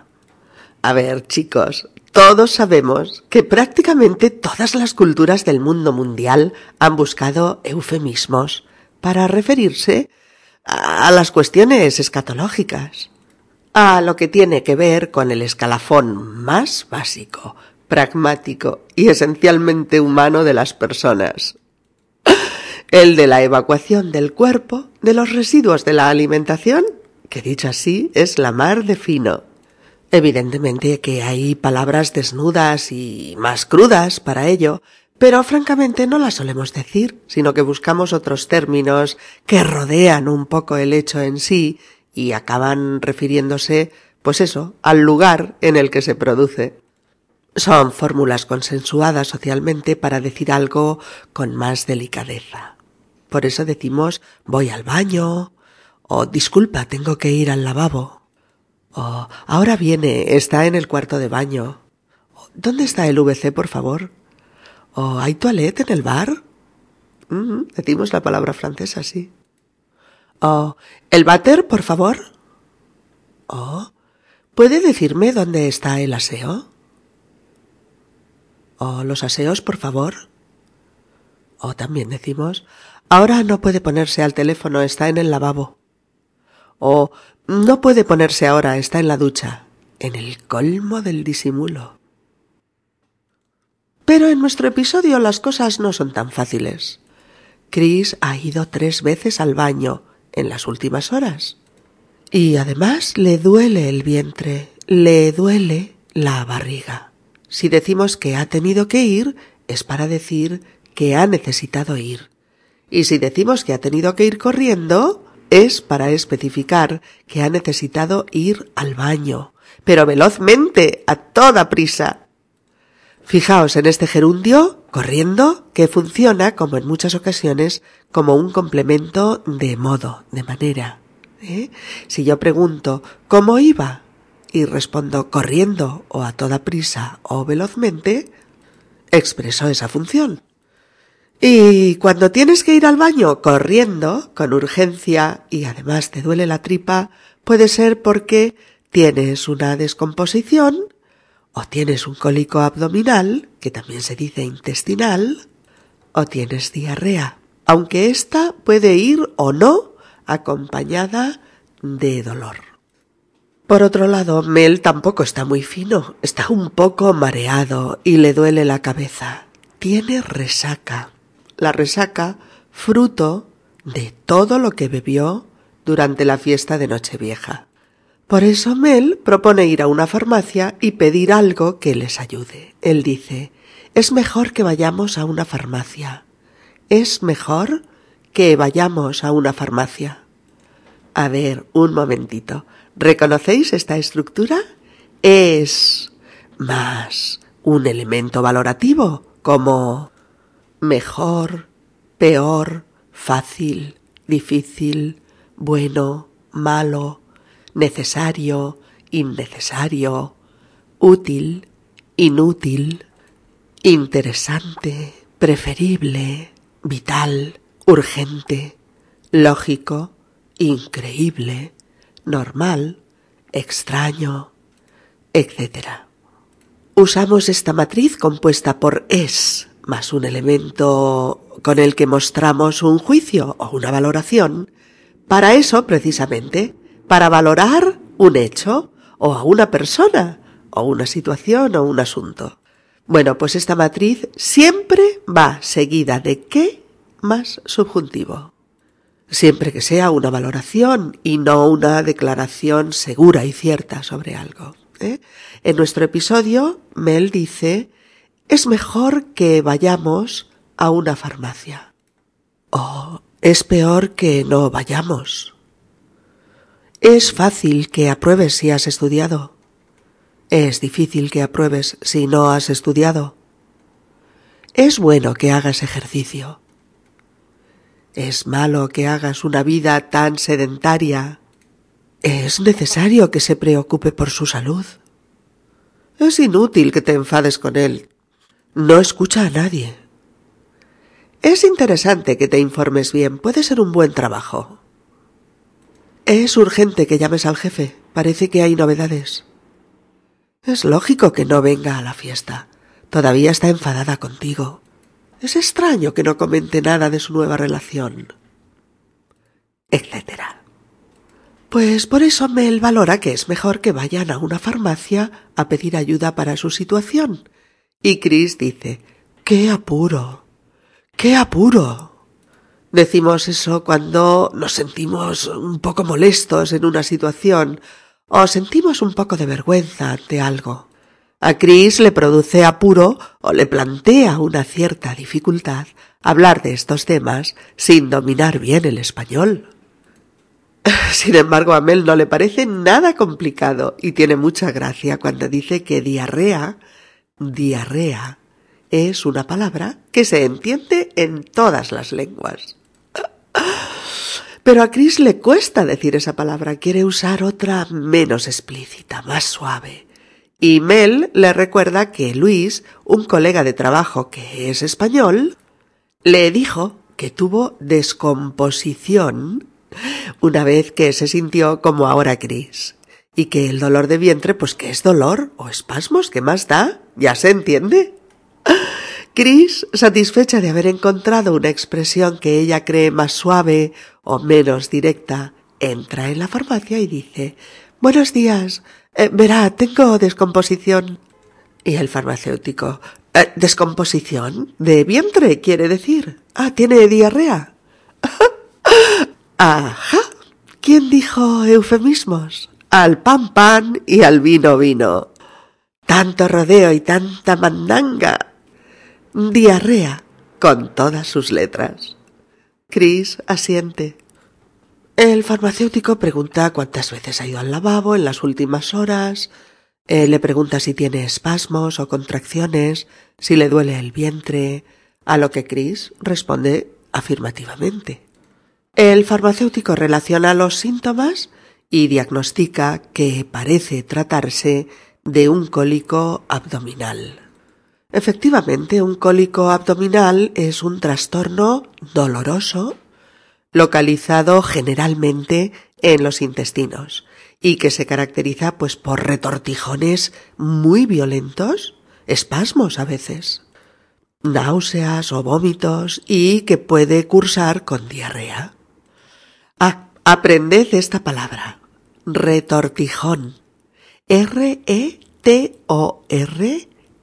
A 0.82 0.92
ver, 0.92 1.26
chicos, 1.26 1.88
todos 2.12 2.52
sabemos 2.52 3.24
que 3.28 3.42
prácticamente 3.42 4.30
todas 4.30 4.74
las 4.74 4.94
culturas 4.94 5.44
del 5.44 5.60
mundo 5.60 5.92
mundial 5.92 6.52
han 6.78 6.96
buscado 6.96 7.60
eufemismos 7.64 8.64
para 9.00 9.26
referirse 9.26 10.10
a 10.64 11.10
las 11.10 11.30
cuestiones 11.30 12.00
escatológicas, 12.00 13.10
a 13.72 14.00
lo 14.00 14.16
que 14.16 14.28
tiene 14.28 14.62
que 14.62 14.76
ver 14.76 15.10
con 15.10 15.30
el 15.30 15.42
escalafón 15.42 16.16
más 16.16 16.86
básico, 16.88 17.56
pragmático 17.88 18.80
y 18.94 19.08
esencialmente 19.08 20.00
humano 20.00 20.44
de 20.44 20.54
las 20.54 20.72
personas. 20.72 21.58
El 22.90 23.16
de 23.16 23.26
la 23.26 23.42
evacuación 23.42 24.12
del 24.12 24.32
cuerpo 24.32 24.86
de 25.02 25.14
los 25.14 25.32
residuos 25.32 25.84
de 25.84 25.94
la 25.94 26.08
alimentación, 26.08 26.84
que 27.34 27.42
dicho 27.42 27.68
así 27.68 28.12
es 28.14 28.38
la 28.38 28.52
mar 28.52 28.84
de 28.84 28.94
fino. 28.94 29.42
Evidentemente 30.12 31.00
que 31.00 31.24
hay 31.24 31.56
palabras 31.56 32.12
desnudas 32.12 32.92
y 32.92 33.34
más 33.36 33.66
crudas 33.66 34.20
para 34.20 34.46
ello, 34.46 34.82
pero 35.18 35.42
francamente 35.42 36.06
no 36.06 36.20
las 36.20 36.34
solemos 36.34 36.72
decir, 36.72 37.20
sino 37.26 37.52
que 37.52 37.62
buscamos 37.62 38.12
otros 38.12 38.46
términos 38.46 39.18
que 39.46 39.64
rodean 39.64 40.28
un 40.28 40.46
poco 40.46 40.76
el 40.76 40.92
hecho 40.92 41.20
en 41.20 41.40
sí 41.40 41.80
y 42.12 42.30
acaban 42.30 43.02
refiriéndose, 43.02 43.90
pues 44.22 44.40
eso, 44.40 44.76
al 44.82 45.00
lugar 45.00 45.56
en 45.60 45.74
el 45.74 45.90
que 45.90 46.02
se 46.02 46.14
produce. 46.14 46.78
Son 47.56 47.90
fórmulas 47.90 48.46
consensuadas 48.46 49.26
socialmente 49.26 49.96
para 49.96 50.20
decir 50.20 50.52
algo 50.52 51.00
con 51.32 51.56
más 51.56 51.88
delicadeza. 51.88 52.76
Por 53.28 53.44
eso 53.44 53.64
decimos 53.64 54.22
voy 54.44 54.70
al 54.70 54.84
baño, 54.84 55.53
o 56.06 56.26
disculpa, 56.26 56.86
tengo 56.86 57.18
que 57.18 57.30
ir 57.32 57.50
al 57.50 57.64
lavabo, 57.64 58.22
o 58.92 59.28
ahora 59.46 59.76
viene, 59.76 60.36
está 60.36 60.66
en 60.66 60.74
el 60.74 60.86
cuarto 60.86 61.18
de 61.18 61.28
baño. 61.28 61.80
¿Dónde 62.54 62.84
está 62.84 63.08
el 63.08 63.18
VC, 63.18 63.52
por 63.52 63.66
favor? 63.66 64.12
¿O 64.94 65.18
hay 65.18 65.34
toilette 65.34 65.80
en 65.80 65.92
el 65.92 66.02
bar? 66.02 66.44
Mm, 67.28 67.62
decimos 67.74 68.12
la 68.12 68.22
palabra 68.22 68.52
francesa, 68.52 69.02
sí. 69.02 69.32
¿O 70.40 70.76
el 71.10 71.24
váter, 71.24 71.66
por 71.66 71.82
favor? 71.82 72.18
¿O 73.48 73.92
puede 74.54 74.80
decirme 74.80 75.32
dónde 75.32 75.66
está 75.66 76.00
el 76.00 76.12
aseo? 76.12 76.68
¿O 78.78 79.02
los 79.02 79.24
aseos, 79.24 79.60
por 79.60 79.76
favor? 79.76 80.28
O 81.58 81.74
también 81.74 82.10
decimos, 82.10 82.64
ahora 83.08 83.42
no 83.42 83.60
puede 83.60 83.80
ponerse 83.80 84.22
al 84.22 84.34
teléfono, 84.34 84.82
está 84.82 85.08
en 85.08 85.18
el 85.18 85.32
lavabo. 85.32 85.78
O 86.86 87.12
no 87.46 87.80
puede 87.80 88.04
ponerse 88.04 88.46
ahora, 88.46 88.76
está 88.76 89.00
en 89.00 89.08
la 89.08 89.16
ducha, 89.16 89.64
en 90.00 90.14
el 90.14 90.36
colmo 90.42 91.00
del 91.00 91.24
disimulo. 91.24 91.98
Pero 94.04 94.28
en 94.28 94.38
nuestro 94.38 94.68
episodio 94.68 95.18
las 95.18 95.40
cosas 95.40 95.80
no 95.80 95.94
son 95.94 96.12
tan 96.12 96.30
fáciles. 96.30 97.00
Chris 97.70 98.18
ha 98.20 98.36
ido 98.36 98.68
tres 98.68 99.00
veces 99.00 99.40
al 99.40 99.54
baño 99.54 100.02
en 100.32 100.50
las 100.50 100.66
últimas 100.66 101.10
horas. 101.14 101.56
Y 102.30 102.56
además 102.56 103.16
le 103.16 103.38
duele 103.38 103.88
el 103.88 104.02
vientre, 104.02 104.68
le 104.86 105.32
duele 105.32 105.94
la 106.12 106.44
barriga. 106.44 107.12
Si 107.48 107.70
decimos 107.70 108.18
que 108.18 108.36
ha 108.36 108.44
tenido 108.44 108.88
que 108.88 109.04
ir, 109.04 109.36
es 109.68 109.84
para 109.84 110.06
decir 110.06 110.60
que 110.94 111.16
ha 111.16 111.26
necesitado 111.26 111.96
ir. 111.96 112.28
Y 112.90 113.04
si 113.04 113.16
decimos 113.16 113.64
que 113.64 113.72
ha 113.72 113.80
tenido 113.80 114.14
que 114.16 114.26
ir 114.26 114.36
corriendo, 114.36 115.23
es 115.54 115.80
para 115.80 116.10
especificar 116.10 117.00
que 117.26 117.42
ha 117.42 117.48
necesitado 117.48 118.26
ir 118.32 118.72
al 118.74 118.94
baño, 118.94 119.54
pero 119.84 120.04
velozmente, 120.04 121.04
a 121.06 121.16
toda 121.16 121.70
prisa, 121.70 122.24
Fijaos 123.26 123.76
en 123.76 123.86
este 123.86 124.06
gerundio, 124.06 124.84
corriendo, 124.90 125.66
que 125.72 125.88
funciona, 125.88 126.54
como 126.54 126.76
en 126.76 126.86
muchas 126.86 127.14
ocasiones, 127.14 127.82
como 128.12 128.34
un 128.34 128.52
complemento 128.52 129.42
de 129.46 129.78
modo, 129.78 130.24
de 130.30 130.42
manera. 130.42 130.98
¿eh? 131.40 131.70
Si 132.06 132.24
yo 132.24 132.38
pregunto 132.38 133.02
¿cómo 133.26 133.58
iba? 133.58 134.02
y 134.52 134.66
respondo 134.66 135.30
corriendo 135.30 136.04
o 136.08 136.22
a 136.22 136.32
toda 136.32 136.60
prisa 136.60 137.18
o 137.22 137.44
velozmente, 137.44 138.30
expreso 139.10 139.68
esa 139.68 139.88
función. 139.88 140.42
Y 141.40 141.96
cuando 141.96 142.30
tienes 142.30 142.64
que 142.64 142.74
ir 142.74 142.86
al 142.86 142.96
baño 142.96 143.42
corriendo, 143.42 144.32
con 144.34 144.52
urgencia, 144.52 145.44
y 145.50 145.64
además 145.64 146.10
te 146.10 146.22
duele 146.22 146.46
la 146.46 146.62
tripa, 146.62 147.10
puede 147.44 147.68
ser 147.68 148.02
porque 148.02 148.56
tienes 148.90 149.48
una 149.48 149.76
descomposición 149.76 150.94
o 151.52 151.64
tienes 151.64 152.06
un 152.06 152.14
cólico 152.14 152.60
abdominal, 152.60 153.48
que 153.60 153.70
también 153.70 154.02
se 154.02 154.16
dice 154.16 154.42
intestinal, 154.42 155.48
o 156.12 156.24
tienes 156.24 156.72
diarrea, 156.72 157.38
aunque 157.66 158.10
ésta 158.10 158.54
puede 158.64 158.94
ir 158.96 159.20
o 159.36 159.52
no 159.52 159.94
acompañada 160.26 161.40
de 161.82 162.22
dolor. 162.22 162.56
Por 163.66 163.82
otro 163.82 164.06
lado, 164.06 164.42
Mel 164.42 164.80
tampoco 164.80 165.22
está 165.22 165.44
muy 165.44 165.62
fino, 165.62 166.16
está 166.22 166.48
un 166.48 166.70
poco 166.70 167.14
mareado 167.14 167.98
y 168.04 168.18
le 168.18 168.34
duele 168.34 168.64
la 168.64 168.82
cabeza. 168.82 169.46
Tiene 169.78 170.20
resaca. 170.20 171.13
La 171.64 171.72
resaca 171.72 172.36
fruto 172.70 173.48
de 173.86 174.12
todo 174.26 174.58
lo 174.58 174.72
que 174.72 174.88
bebió 174.88 175.46
durante 175.86 176.26
la 176.26 176.36
fiesta 176.36 176.76
de 176.76 176.88
Nochevieja. 176.88 177.68
Por 178.26 178.44
eso 178.44 178.76
Mel 178.76 179.18
propone 179.24 179.64
ir 179.64 179.80
a 179.80 179.86
una 179.86 180.06
farmacia 180.06 180.74
y 180.82 180.90
pedir 180.90 181.32
algo 181.32 181.78
que 181.78 181.94
les 181.94 182.20
ayude. 182.20 182.74
Él 182.82 183.02
dice, 183.02 183.50
es 183.94 184.12
mejor 184.12 184.52
que 184.52 184.62
vayamos 184.62 185.16
a 185.16 185.24
una 185.24 185.46
farmacia. 185.46 186.26
Es 186.90 187.22
mejor 187.22 187.84
que 188.34 188.56
vayamos 188.56 189.24
a 189.24 189.32
una 189.32 189.54
farmacia. 189.54 190.24
A 191.14 191.28
ver, 191.28 191.64
un 191.72 191.94
momentito. 191.94 192.66
¿Reconocéis 192.94 193.72
esta 193.72 193.96
estructura? 193.96 194.58
Es 195.22 196.12
más 196.58 197.40
un 197.62 197.86
elemento 197.86 198.42
valorativo, 198.42 199.24
como 199.40 200.10
mejor, 200.84 201.68
peor, 202.18 202.84
fácil, 203.12 203.98
difícil, 204.26 205.22
bueno, 205.56 206.28
malo, 206.52 207.20
necesario, 207.74 208.78
innecesario, 209.10 210.36
útil, 210.98 211.68
inútil, 212.16 213.06
interesante, 213.82 215.14
preferible, 215.38 216.52
vital, 216.82 217.60
urgente, 217.86 218.76
lógico, 219.30 220.12
increíble, 220.58 221.72
normal, 222.24 223.00
extraño, 223.52 224.52
etc. 225.32 225.86
Usamos 226.94 227.48
esta 227.48 227.72
matriz 227.72 228.16
compuesta 228.16 228.78
por 228.78 229.04
es 229.08 229.68
más 229.86 230.12
un 230.12 230.24
elemento 230.24 231.46
con 231.62 231.78
el 231.78 231.94
que 231.94 232.06
mostramos 232.06 232.82
un 232.82 232.98
juicio 232.98 233.56
o 233.58 233.70
una 233.70 233.90
valoración. 233.90 234.70
Para 235.28 235.54
eso, 235.54 235.86
precisamente, 235.86 236.74
para 237.08 237.28
valorar 237.28 237.98
un 238.16 238.36
hecho 238.36 238.92
o 239.18 239.34
a 239.34 239.42
una 239.42 239.70
persona 239.70 240.40
o 240.70 240.82
una 240.82 241.06
situación 241.06 241.76
o 241.76 241.84
un 241.84 242.00
asunto. 242.00 242.58
Bueno, 243.06 243.36
pues 243.36 243.54
esta 243.54 243.76
matriz 243.76 244.28
siempre 244.34 245.20
va 245.28 245.58
seguida 245.60 246.20
de 246.20 246.44
qué 246.44 246.82
más 247.20 247.60
subjuntivo. 247.64 248.52
Siempre 249.28 249.72
que 249.72 249.80
sea 249.80 250.10
una 250.10 250.30
valoración 250.30 251.18
y 251.22 251.38
no 251.38 251.68
una 251.68 252.02
declaración 252.02 252.92
segura 252.92 253.44
y 253.44 253.52
cierta 253.52 254.02
sobre 254.02 254.36
algo. 254.36 254.74
¿eh? 255.00 255.20
En 255.62 255.76
nuestro 255.76 256.04
episodio, 256.04 256.80
Mel 256.94 257.30
dice, 257.30 257.90
es 258.48 258.66
mejor 258.66 259.32
que 259.34 259.62
vayamos 259.62 260.50
a 260.76 260.90
una 260.90 261.16
farmacia. 261.16 261.94
O 262.70 263.22
es 263.40 263.64
peor 263.64 264.10
que 264.10 264.44
no 264.44 264.70
vayamos. 264.70 265.54
Es 267.00 267.32
fácil 267.32 267.90
que 267.90 268.10
apruebes 268.10 268.56
si 268.56 268.70
has 268.70 268.86
estudiado. 268.86 269.54
Es 270.50 270.80
difícil 270.80 271.30
que 271.30 271.42
apruebes 271.42 271.98
si 272.00 272.26
no 272.26 272.50
has 272.50 272.70
estudiado. 272.70 273.36
Es 274.72 274.98
bueno 274.98 275.34
que 275.34 275.50
hagas 275.50 275.82
ejercicio. 275.82 276.60
Es 278.14 278.46
malo 278.46 278.88
que 278.88 279.06
hagas 279.08 279.44
una 279.44 279.62
vida 279.62 280.10
tan 280.10 280.38
sedentaria. 280.38 281.40
Es 282.22 282.60
necesario 282.60 283.30
que 283.30 283.40
se 283.40 283.56
preocupe 283.56 284.12
por 284.12 284.30
su 284.30 284.46
salud. 284.46 284.86
Es 286.18 286.38
inútil 286.38 286.92
que 286.92 287.02
te 287.02 287.12
enfades 287.12 287.58
con 287.58 287.76
él. 287.76 288.08
No 288.74 288.98
escucha 288.98 289.46
a 289.46 289.50
nadie. 289.50 289.96
Es 291.42 291.62
interesante 291.62 292.36
que 292.36 292.48
te 292.48 292.58
informes 292.58 293.12
bien. 293.12 293.38
Puede 293.38 293.62
ser 293.62 293.80
un 293.80 293.92
buen 293.92 294.12
trabajo. 294.12 294.80
Es 296.26 296.56
urgente 296.56 297.06
que 297.06 297.18
llames 297.18 297.46
al 297.46 297.56
jefe. 297.56 297.94
Parece 298.12 298.50
que 298.50 298.62
hay 298.62 298.74
novedades. 298.74 299.44
Es 300.64 300.84
lógico 300.84 301.32
que 301.32 301.44
no 301.44 301.62
venga 301.62 301.98
a 301.98 302.02
la 302.02 302.14
fiesta. 302.14 302.66
Todavía 303.10 303.52
está 303.52 303.68
enfadada 303.68 304.16
contigo. 304.16 304.80
Es 305.40 305.54
extraño 305.54 306.12
que 306.12 306.24
no 306.24 306.36
comente 306.36 306.82
nada 306.82 307.10
de 307.10 307.20
su 307.20 307.32
nueva 307.32 307.56
relación. 307.56 308.32
Etcétera. 309.88 310.62
Pues 311.68 312.08
por 312.08 312.24
eso 312.24 312.48
Mel 312.48 312.80
valora 312.80 313.20
que 313.20 313.32
es 313.32 313.48
mejor 313.48 313.80
que 313.80 313.92
vayan 313.92 314.32
a 314.32 314.38
una 314.38 314.58
farmacia 314.58 315.30
a 315.54 315.68
pedir 315.68 315.96
ayuda 315.96 316.34
para 316.34 316.56
su 316.56 316.70
situación. 316.70 317.48
Y 318.06 318.20
Chris 318.20 318.58
dice, 318.58 319.00
¡qué 319.44 319.70
apuro! 319.70 320.44
¡qué 321.16 321.36
apuro! 321.36 322.26
Decimos 322.92 323.48
eso 323.48 323.82
cuando 323.82 324.52
nos 324.52 324.72
sentimos 324.72 325.46
un 325.46 325.78
poco 325.78 326.04
molestos 326.04 326.74
en 326.74 326.84
una 326.84 327.02
situación 327.02 327.80
o 328.28 328.46
sentimos 328.46 329.00
un 329.00 329.14
poco 329.14 329.38
de 329.38 329.46
vergüenza 329.46 330.10
ante 330.10 330.38
algo. 330.42 330.88
A 331.40 331.56
Chris 331.56 331.98
le 331.98 332.12
produce 332.12 332.66
apuro 332.66 333.18
o 333.40 333.54
le 333.54 333.64
plantea 333.64 334.38
una 334.38 334.64
cierta 334.64 335.14
dificultad 335.14 335.86
hablar 336.22 336.60
de 336.60 336.74
estos 336.74 337.06
temas 337.06 337.56
sin 337.76 338.10
dominar 338.10 338.58
bien 338.58 338.84
el 338.84 338.98
español. 338.98 339.70
Sin 341.10 341.36
embargo, 341.36 341.72
a 341.72 341.80
Mel 341.80 342.04
no 342.04 342.16
le 342.16 342.26
parece 342.26 342.66
nada 342.66 343.16
complicado 343.16 343.96
y 343.98 344.12
tiene 344.12 344.36
mucha 344.36 344.72
gracia 344.72 345.16
cuando 345.16 345.48
dice 345.48 345.82
que 345.82 346.02
diarrea, 346.02 346.76
diarrea, 347.38 348.38
es 348.90 349.26
una 349.26 349.46
palabra 349.46 349.98
que 350.12 350.24
se 350.24 350.44
entiende 350.44 351.10
en 351.16 351.42
todas 351.42 351.92
las 351.92 352.12
lenguas. 352.12 352.76
Pero 354.62 354.82
a 354.82 354.90
Chris 354.90 355.18
le 355.20 355.38
cuesta 355.38 355.84
decir 355.84 356.16
esa 356.16 356.34
palabra, 356.34 356.76
quiere 356.76 357.04
usar 357.04 357.42
otra 357.42 357.86
menos 357.90 358.46
explícita, 358.46 359.22
más 359.22 359.44
suave. 359.44 360.06
Y 360.58 360.80
Mel 360.80 361.30
le 361.34 361.52
recuerda 361.52 362.12
que 362.12 362.34
Luis, 362.34 362.84
un 363.04 363.24
colega 363.24 363.64
de 363.64 363.74
trabajo 363.74 364.30
que 364.30 364.70
es 364.70 364.82
español, 364.82 365.58
le 366.22 366.50
dijo 366.50 366.96
que 367.16 367.30
tuvo 367.30 367.76
descomposición 367.80 369.68
una 370.40 370.64
vez 370.64 370.92
que 370.92 371.12
se 371.12 371.28
sintió 371.28 371.82
como 371.82 372.06
ahora 372.06 372.38
Chris. 372.38 372.94
Y 373.36 373.46
que 373.46 373.68
el 373.68 373.80
dolor 373.80 374.06
de 374.06 374.16
vientre, 374.16 374.54
pues 374.54 374.74
que 374.74 374.90
es 374.90 375.02
dolor 375.02 375.52
o 375.56 375.68
espasmos, 375.68 376.30
¿qué 376.30 376.40
más 376.40 376.68
da? 376.68 377.00
¿Ya 377.16 377.34
se 377.34 377.50
entiende? 377.50 378.14
Chris, 379.34 379.86
satisfecha 379.92 380.60
de 380.60 380.70
haber 380.70 380.86
encontrado 380.86 381.54
una 381.54 381.68
expresión 381.68 382.38
que 382.38 382.60
ella 382.60 382.84
cree 382.84 383.10
más 383.10 383.32
suave 383.32 383.92
o 384.22 384.38
menos 384.38 384.90
directa, 384.90 385.54
entra 385.80 386.30
en 386.30 386.38
la 386.38 386.48
farmacia 386.48 386.98
y 386.98 387.06
dice 387.06 387.56
Buenos 388.00 388.32
días. 388.32 388.82
Eh, 389.16 389.30
verá, 389.32 389.70
tengo 389.70 390.18
descomposición. 390.18 391.18
Y 391.82 391.96
el 391.96 392.08
farmacéutico 392.08 393.00
eh, 393.34 393.52
¿Descomposición? 393.56 394.74
¿De 394.78 395.02
vientre, 395.02 395.60
quiere 395.60 395.88
decir? 395.88 396.40
Ah, 396.54 396.72
¿tiene 396.72 397.08
diarrea? 397.08 397.74
Ajá. 399.58 400.18
¿Quién 400.80 401.10
dijo 401.10 401.64
eufemismos? 401.64 402.70
Al 402.90 403.22
pan 403.22 403.52
pan 403.52 404.02
y 404.06 404.22
al 404.22 404.38
vino 404.38 404.78
vino. 404.78 405.33
Tanto 406.06 406.48
rodeo 406.48 406.92
y 406.92 407.00
tanta 407.00 407.56
mandanga 407.56 408.52
diarrea 409.32 410.22
con 410.60 410.94
todas 410.94 411.26
sus 411.26 411.50
letras. 411.50 412.16
Chris 412.88 413.38
asiente. 413.46 414.16
El 415.16 415.44
farmacéutico 415.44 416.18
pregunta 416.18 416.72
cuántas 416.72 417.10
veces 417.10 417.40
ha 417.40 417.46
ido 417.46 417.58
al 417.58 417.70
lavabo 417.70 418.16
en 418.16 418.24
las 418.24 418.42
últimas 418.42 418.94
horas, 418.94 419.50
le 420.06 420.38
pregunta 420.40 420.80
si 420.80 420.92
tiene 420.92 421.24
espasmos 421.24 421.98
o 422.00 422.08
contracciones, 422.08 423.06
si 423.38 423.56
le 423.56 423.68
duele 423.68 423.98
el 423.98 424.12
vientre, 424.12 424.84
a 425.24 425.38
lo 425.38 425.50
que 425.50 425.64
Chris 425.64 426.12
responde 426.20 426.90
afirmativamente. 427.12 428.20
El 428.96 429.24
farmacéutico 429.24 429.94
relaciona 429.94 430.52
los 430.54 430.76
síntomas 430.76 431.50
y 431.90 432.08
diagnostica 432.08 432.98
que 432.98 433.46
parece 433.50 434.02
tratarse 434.02 434.88
de 435.24 435.48
un 435.48 435.66
cólico 435.66 436.44
abdominal. 436.48 437.40
Efectivamente, 438.12 439.02
un 439.02 439.14
cólico 439.16 439.70
abdominal 439.70 440.52
es 440.54 440.82
un 440.82 441.00
trastorno 441.00 441.84
doloroso 442.12 442.96
localizado 443.72 444.62
generalmente 444.62 445.72
en 446.00 446.22
los 446.22 446.42
intestinos 446.42 447.24
y 447.60 447.76
que 447.76 447.90
se 447.90 448.06
caracteriza 448.06 448.78
pues 448.78 448.96
por 448.96 449.26
retortijones 449.26 450.32
muy 450.56 451.06
violentos, 451.06 451.94
espasmos 452.26 452.98
a 452.98 453.04
veces, 453.04 453.62
náuseas 454.42 455.32
o 455.32 455.42
vómitos 455.42 456.22
y 456.26 456.60
que 456.60 456.78
puede 456.78 457.26
cursar 457.26 457.84
con 457.84 458.08
diarrea. 458.08 458.74
Ah, 459.80 460.10
aprended 460.24 460.88
esta 460.92 461.24
palabra. 461.24 461.80
Retortijón. 462.26 463.63
R-E-T-O-R 464.26 465.18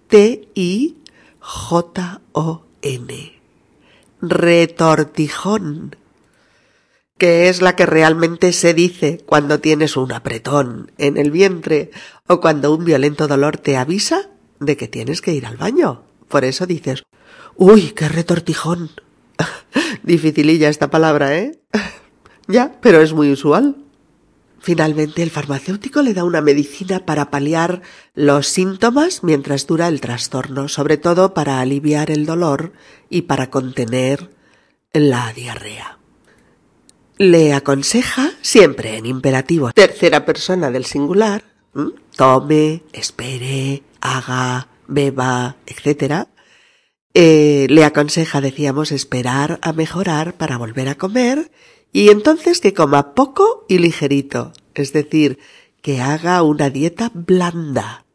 T-I-J-O-N. 0.07 0.93
Retortijón. 4.21 5.95
Que 7.17 7.49
es 7.49 7.63
la 7.63 7.75
que 7.75 7.87
realmente 7.87 8.53
se 8.53 8.75
dice 8.75 9.19
cuando 9.25 9.59
tienes 9.59 9.97
un 9.97 10.11
apretón 10.11 10.91
en 10.99 11.17
el 11.17 11.31
vientre 11.31 11.89
o 12.27 12.39
cuando 12.39 12.71
un 12.71 12.85
violento 12.85 13.27
dolor 13.27 13.57
te 13.57 13.77
avisa 13.77 14.29
de 14.59 14.77
que 14.77 14.87
tienes 14.87 15.21
que 15.21 15.33
ir 15.33 15.47
al 15.47 15.57
baño. 15.57 16.03
Por 16.27 16.45
eso 16.45 16.67
dices, 16.67 17.01
uy, 17.55 17.93
qué 17.93 18.09
retortijón. 18.09 18.91
Dificililla 20.03 20.69
esta 20.69 20.91
palabra, 20.91 21.35
¿eh? 21.35 21.59
ya, 22.47 22.77
pero 22.79 23.01
es 23.01 23.13
muy 23.13 23.31
usual. 23.31 23.77
Finalmente, 24.62 25.24
el 25.24 25.32
farmacéutico 25.32 26.04
le 26.04 26.13
da 26.13 26.24
una 26.24 26.39
medicina 26.39 27.04
para 27.04 27.32
paliar 27.32 27.82
los 28.13 28.47
síntomas 28.47 29.24
mientras 29.24 29.65
dura 29.65 29.88
el 29.88 30.02
trastorno, 30.02 30.67
sobre 30.67 30.97
todo 30.97 31.34
para 31.34 31.60
aliviar 31.60 32.12
el 32.12 32.28
dolor 32.28 32.71
y 33.10 33.24
para 33.24 33.50
contener 33.50 34.30
la 34.93 35.34
diarrea. 35.34 35.97
Le 37.17 37.54
aconseja, 37.54 38.32
siempre 38.41 38.97
en 38.97 39.08
imperativo 39.08 39.71
tercera 39.71 40.26
persona 40.26 40.69
del 40.69 40.86
singular, 40.86 41.43
tome, 42.15 42.84
espere, 42.93 43.82
haga, 44.00 44.67
beba, 44.88 45.56
etc. 45.65 46.28
Eh, 47.15 47.65
le 47.69 47.84
aconseja, 47.84 48.41
decíamos, 48.41 48.91
esperar 48.91 49.60
a 49.63 49.74
mejorar 49.74 50.36
para 50.36 50.58
volver 50.58 50.88
a 50.88 50.95
comer 50.95 51.52
y 51.91 52.10
entonces 52.10 52.62
que 52.62 52.73
coma 52.73 53.13
poco 53.13 53.65
y 53.67 53.77
ligerito, 53.77 54.54
es 54.73 54.93
decir, 54.93 55.39
que 55.82 56.01
haga 56.01 56.43
una 56.43 56.69
dieta 56.69 57.12
blanda 57.13 58.06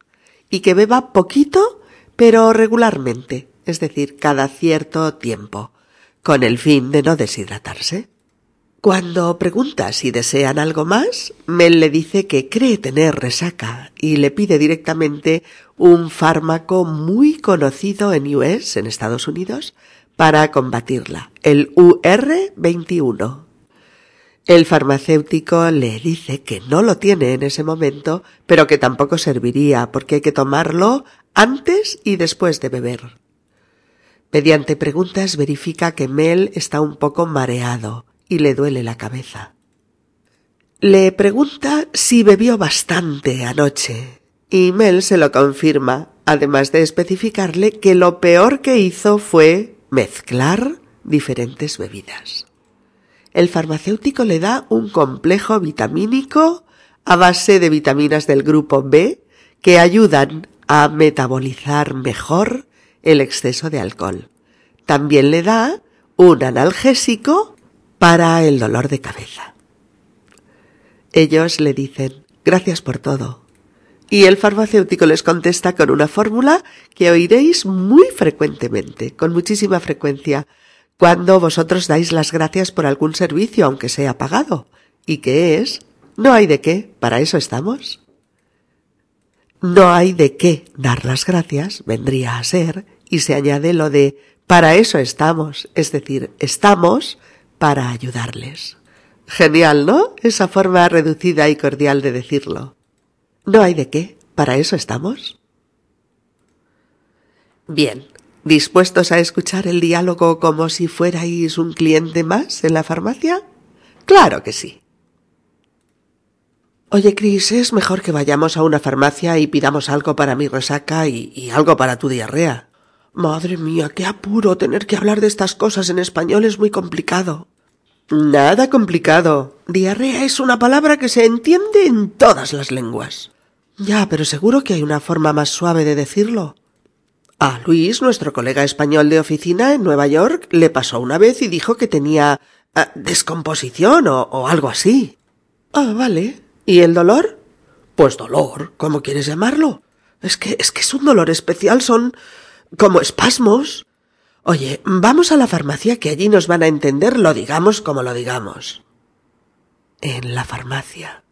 y 0.51 0.61
que 0.61 0.75
beba 0.75 1.13
poquito 1.13 1.81
pero 2.17 2.53
regularmente, 2.55 3.49
es 3.67 3.79
decir, 3.79 4.17
cada 4.17 4.49
cierto 4.49 5.15
tiempo, 5.15 5.71
con 6.23 6.43
el 6.43 6.59
fin 6.59 6.91
de 6.91 7.03
no 7.03 7.15
deshidratarse. 7.15 8.09
Cuando 8.81 9.39
pregunta 9.39 9.93
si 9.93 10.11
desean 10.11 10.59
algo 10.59 10.85
más, 10.85 11.35
Mel 11.47 11.81
le 11.81 11.91
dice 11.91 12.27
que 12.27 12.49
cree 12.49 12.79
tener 12.79 13.17
resaca 13.17 13.93
y 13.99 14.17
le 14.17 14.31
pide 14.31 14.59
directamente 14.59 15.43
un 15.77 16.09
fármaco 16.09 16.85
muy 16.85 17.39
conocido 17.39 18.13
en 18.13 18.35
US, 18.35 18.77
en 18.77 18.87
Estados 18.87 19.29
Unidos, 19.29 19.75
para 20.15 20.51
combatirla, 20.51 21.31
el 21.43 21.75
UR21. 21.75 23.46
El 24.47 24.65
farmacéutico 24.65 25.69
le 25.73 25.99
dice 25.99 26.43
que 26.43 26.61
no 26.61 26.81
lo 26.81 26.99
tiene 26.99 27.33
en 27.33 27.43
ese 27.43 27.65
momento, 27.65 28.23
pero 28.47 28.69
que 28.69 28.79
tampoco 28.79 29.19
serviría 29.19 29.91
porque 29.91 30.17
hay 30.17 30.21
que 30.21 30.31
tomarlo 30.31 31.05
antes 31.35 31.99
y 32.05 32.15
después 32.15 32.61
de 32.61 32.69
beber. 32.69 33.19
Mediante 34.31 34.77
preguntas 34.77 35.37
verifica 35.37 35.97
que 35.97 36.07
Mel 36.07 36.53
está 36.55 36.81
un 36.81 36.97
poco 36.97 37.27
mareado 37.27 38.07
y 38.29 38.39
le 38.39 38.55
duele 38.55 38.85
la 38.85 38.97
cabeza. 38.97 39.57
Le 40.79 41.11
pregunta 41.11 41.89
si 41.93 42.23
bebió 42.23 42.57
bastante 42.57 43.45
anoche 43.45 44.21
y 44.49 44.71
Mel 44.71 45.03
se 45.03 45.17
lo 45.17 45.33
confirma, 45.33 46.13
además 46.25 46.71
de 46.71 46.83
especificarle 46.83 47.73
que 47.73 47.97
lo 47.97 48.21
peor 48.21 48.61
que 48.61 48.79
hizo 48.79 49.19
fue 49.19 49.77
mezclar 49.91 50.77
diferentes 51.03 51.79
bebidas 51.79 52.47
el 53.37 53.51
farmacéutico 53.51 54.25
le 54.25 54.41
da 54.41 54.65
un 54.71 54.89
complejo 54.89 55.61
vitamínico 55.61 56.65
a 57.05 57.17
base 57.17 57.61
de 57.61 57.69
vitaminas 57.69 58.27
del 58.27 58.43
grupo 58.43 58.83
B 58.83 59.23
que 59.61 59.79
ayudan 59.79 60.47
a 60.67 60.89
metabolizar 60.89 61.93
mejor 61.93 62.67
el 63.03 63.21
exceso 63.21 63.69
de 63.69 63.79
alcohol. 63.79 64.31
También 64.87 65.31
le 65.31 65.43
da 65.43 65.83
un 66.17 66.43
analgésico 66.43 67.57
para 67.99 68.43
el 68.43 68.59
dolor 68.59 68.89
de 68.89 69.03
cabeza. 69.03 69.55
Ellos 71.13 71.61
le 71.61 71.75
dicen, 71.75 72.25
gracias 72.43 72.81
por 72.81 72.97
todo. 72.97 73.43
Y 74.09 74.25
el 74.25 74.39
farmacéutico 74.39 75.05
les 75.05 75.23
contesta 75.23 75.75
con 75.75 75.91
una 75.91 76.09
fórmula 76.09 76.65
que 76.95 77.11
oiréis 77.11 77.67
muy 77.67 78.07
frecuentemente, 78.17 79.15
con 79.15 79.35
muchísima 79.35 79.79
frecuencia, 79.79 80.47
cuando 80.99 81.41
vosotros 81.41 81.89
dais 81.89 82.13
las 82.13 82.33
gracias 82.33 82.73
por 82.73 82.87
algún 82.87 83.15
servicio, 83.15 83.67
aunque 83.67 83.89
sea 83.89 84.19
pagado. 84.19 84.67
¿Y 85.05 85.19
qué 85.19 85.59
es? 85.59 85.81
No 86.17 86.33
hay 86.33 86.47
de 86.47 86.61
qué, 86.61 86.95
para 86.99 87.21
eso 87.21 87.37
estamos. 87.37 88.01
No 89.61 89.93
hay 89.93 90.13
de 90.13 90.37
qué 90.37 90.65
dar 90.77 91.05
las 91.05 91.25
gracias, 91.27 91.85
vendría 91.87 92.39
a 92.39 92.45
ser, 92.45 92.87
y 93.09 93.21
se 93.21 93.35
añade 93.35 93.73
lo 93.73 93.91
de 93.91 94.19
para 94.47 94.77
eso 94.77 94.99
estamos, 94.99 95.69
es 95.75 95.91
decir, 95.93 96.31
estamos 96.39 97.19
para 97.59 97.91
ayudarles. 97.91 98.77
Genial, 99.27 99.87
¿no? 99.87 100.15
Esa 100.23 100.47
forma 100.47 100.89
reducida 100.89 101.49
y 101.49 101.57
cordial 101.57 102.01
de 102.01 102.13
decirlo. 102.13 102.77
No 103.45 103.61
hay 103.61 103.75
de 103.75 103.91
qué, 103.91 104.19
para 104.35 104.57
eso 104.57 104.77
estamos. 104.77 105.41
Bien, 107.67 108.07
¿dispuestos 108.47 109.11
a 109.11 109.19
escuchar 109.19 109.67
el 109.67 109.81
diálogo 109.81 110.39
como 110.39 110.69
si 110.69 110.87
fuerais 110.87 111.59
un 111.59 111.73
cliente 111.73 112.23
más 112.23 112.63
en 112.65 112.75
la 112.75 112.85
farmacia? 112.85 113.43
Claro 114.07 114.43
que 114.43 114.53
sí. 114.53 114.81
Oye, 116.89 117.17
Chris, 117.17 117.51
es 117.51 117.73
mejor 117.73 118.01
que 118.01 118.13
vayamos 118.13 118.57
a 118.57 118.63
una 118.63 118.79
farmacia 118.79 119.37
y 119.39 119.49
pidamos 119.49 119.89
algo 119.89 120.15
para 120.15 120.37
mi 120.37 120.47
resaca 120.47 121.09
y, 121.09 121.33
y 121.35 121.51
algo 121.51 121.77
para 121.77 121.99
tu 121.99 122.09
diarrea. 122.09 122.69
Madre 123.13 123.57
mía, 123.57 123.89
qué 123.89 124.07
apuro. 124.07 124.57
Tener 124.57 124.87
que 124.87 124.97
hablar 124.97 125.21
de 125.21 125.27
estas 125.27 125.57
cosas 125.57 125.91
en 125.91 125.99
español 125.99 126.45
es 126.45 126.59
muy 126.61 126.71
complicado. 126.71 127.49
Nada 128.09 128.71
complicado. 128.71 129.57
Diarrea 129.67 130.25
es 130.25 130.39
una 130.39 130.61
palabra 130.61 130.97
que 130.97 131.09
se 131.09 131.25
entiende 131.25 131.87
en 131.87 132.11
todas 132.11 132.53
las 132.53 132.71
lenguas. 132.71 133.33
Ya, 133.77 134.09
pero 134.09 134.25
seguro 134.25 134.63
que 134.63 134.75
hay 134.75 134.83
una 134.85 135.01
forma 135.01 135.33
más 135.33 135.49
suave 135.49 135.85
de 135.85 135.97
decirlo. 135.97 136.55
A 137.39 137.61
Luis, 137.67 138.01
nuestro 138.01 138.33
colega 138.33 138.65
español 138.65 139.11
de 139.11 139.21
oficina 139.21 139.75
en 139.75 139.83
Nueva 139.83 140.07
York, 140.07 140.49
le 140.53 140.71
pasó 140.71 141.01
una 141.01 141.19
vez 141.19 141.43
y 141.43 141.49
dijo 141.49 141.77
que 141.77 141.87
tenía 141.87 142.41
ah, 142.75 142.91
descomposición 142.95 144.09
o, 144.09 144.23
o 144.23 144.49
algo 144.49 144.69
así. 144.69 145.19
Ah, 145.73 145.93
vale. 145.95 146.41
¿Y 146.65 146.81
el 146.81 146.95
dolor? 146.95 147.39
Pues 147.95 148.17
dolor, 148.17 148.73
¿cómo 148.77 149.03
quieres 149.03 149.27
llamarlo? 149.27 149.83
Es 150.23 150.37
que 150.37 150.57
es 150.59 150.73
que 150.73 150.81
es 150.81 150.95
un 150.95 151.05
dolor 151.05 151.29
especial, 151.29 151.83
son 151.83 152.15
como 152.79 153.01
espasmos. 153.01 153.87
Oye, 154.43 154.81
vamos 154.85 155.31
a 155.31 155.37
la 155.37 155.47
farmacia 155.47 155.99
que 155.99 156.11
allí 156.11 156.29
nos 156.29 156.47
van 156.47 156.63
a 156.63 156.69
entender, 156.69 157.19
lo 157.19 157.35
digamos 157.35 157.83
como 157.83 158.03
lo 158.03 158.15
digamos. 158.15 158.83
En 160.01 160.35
la 160.35 160.45
farmacia. 160.45 161.23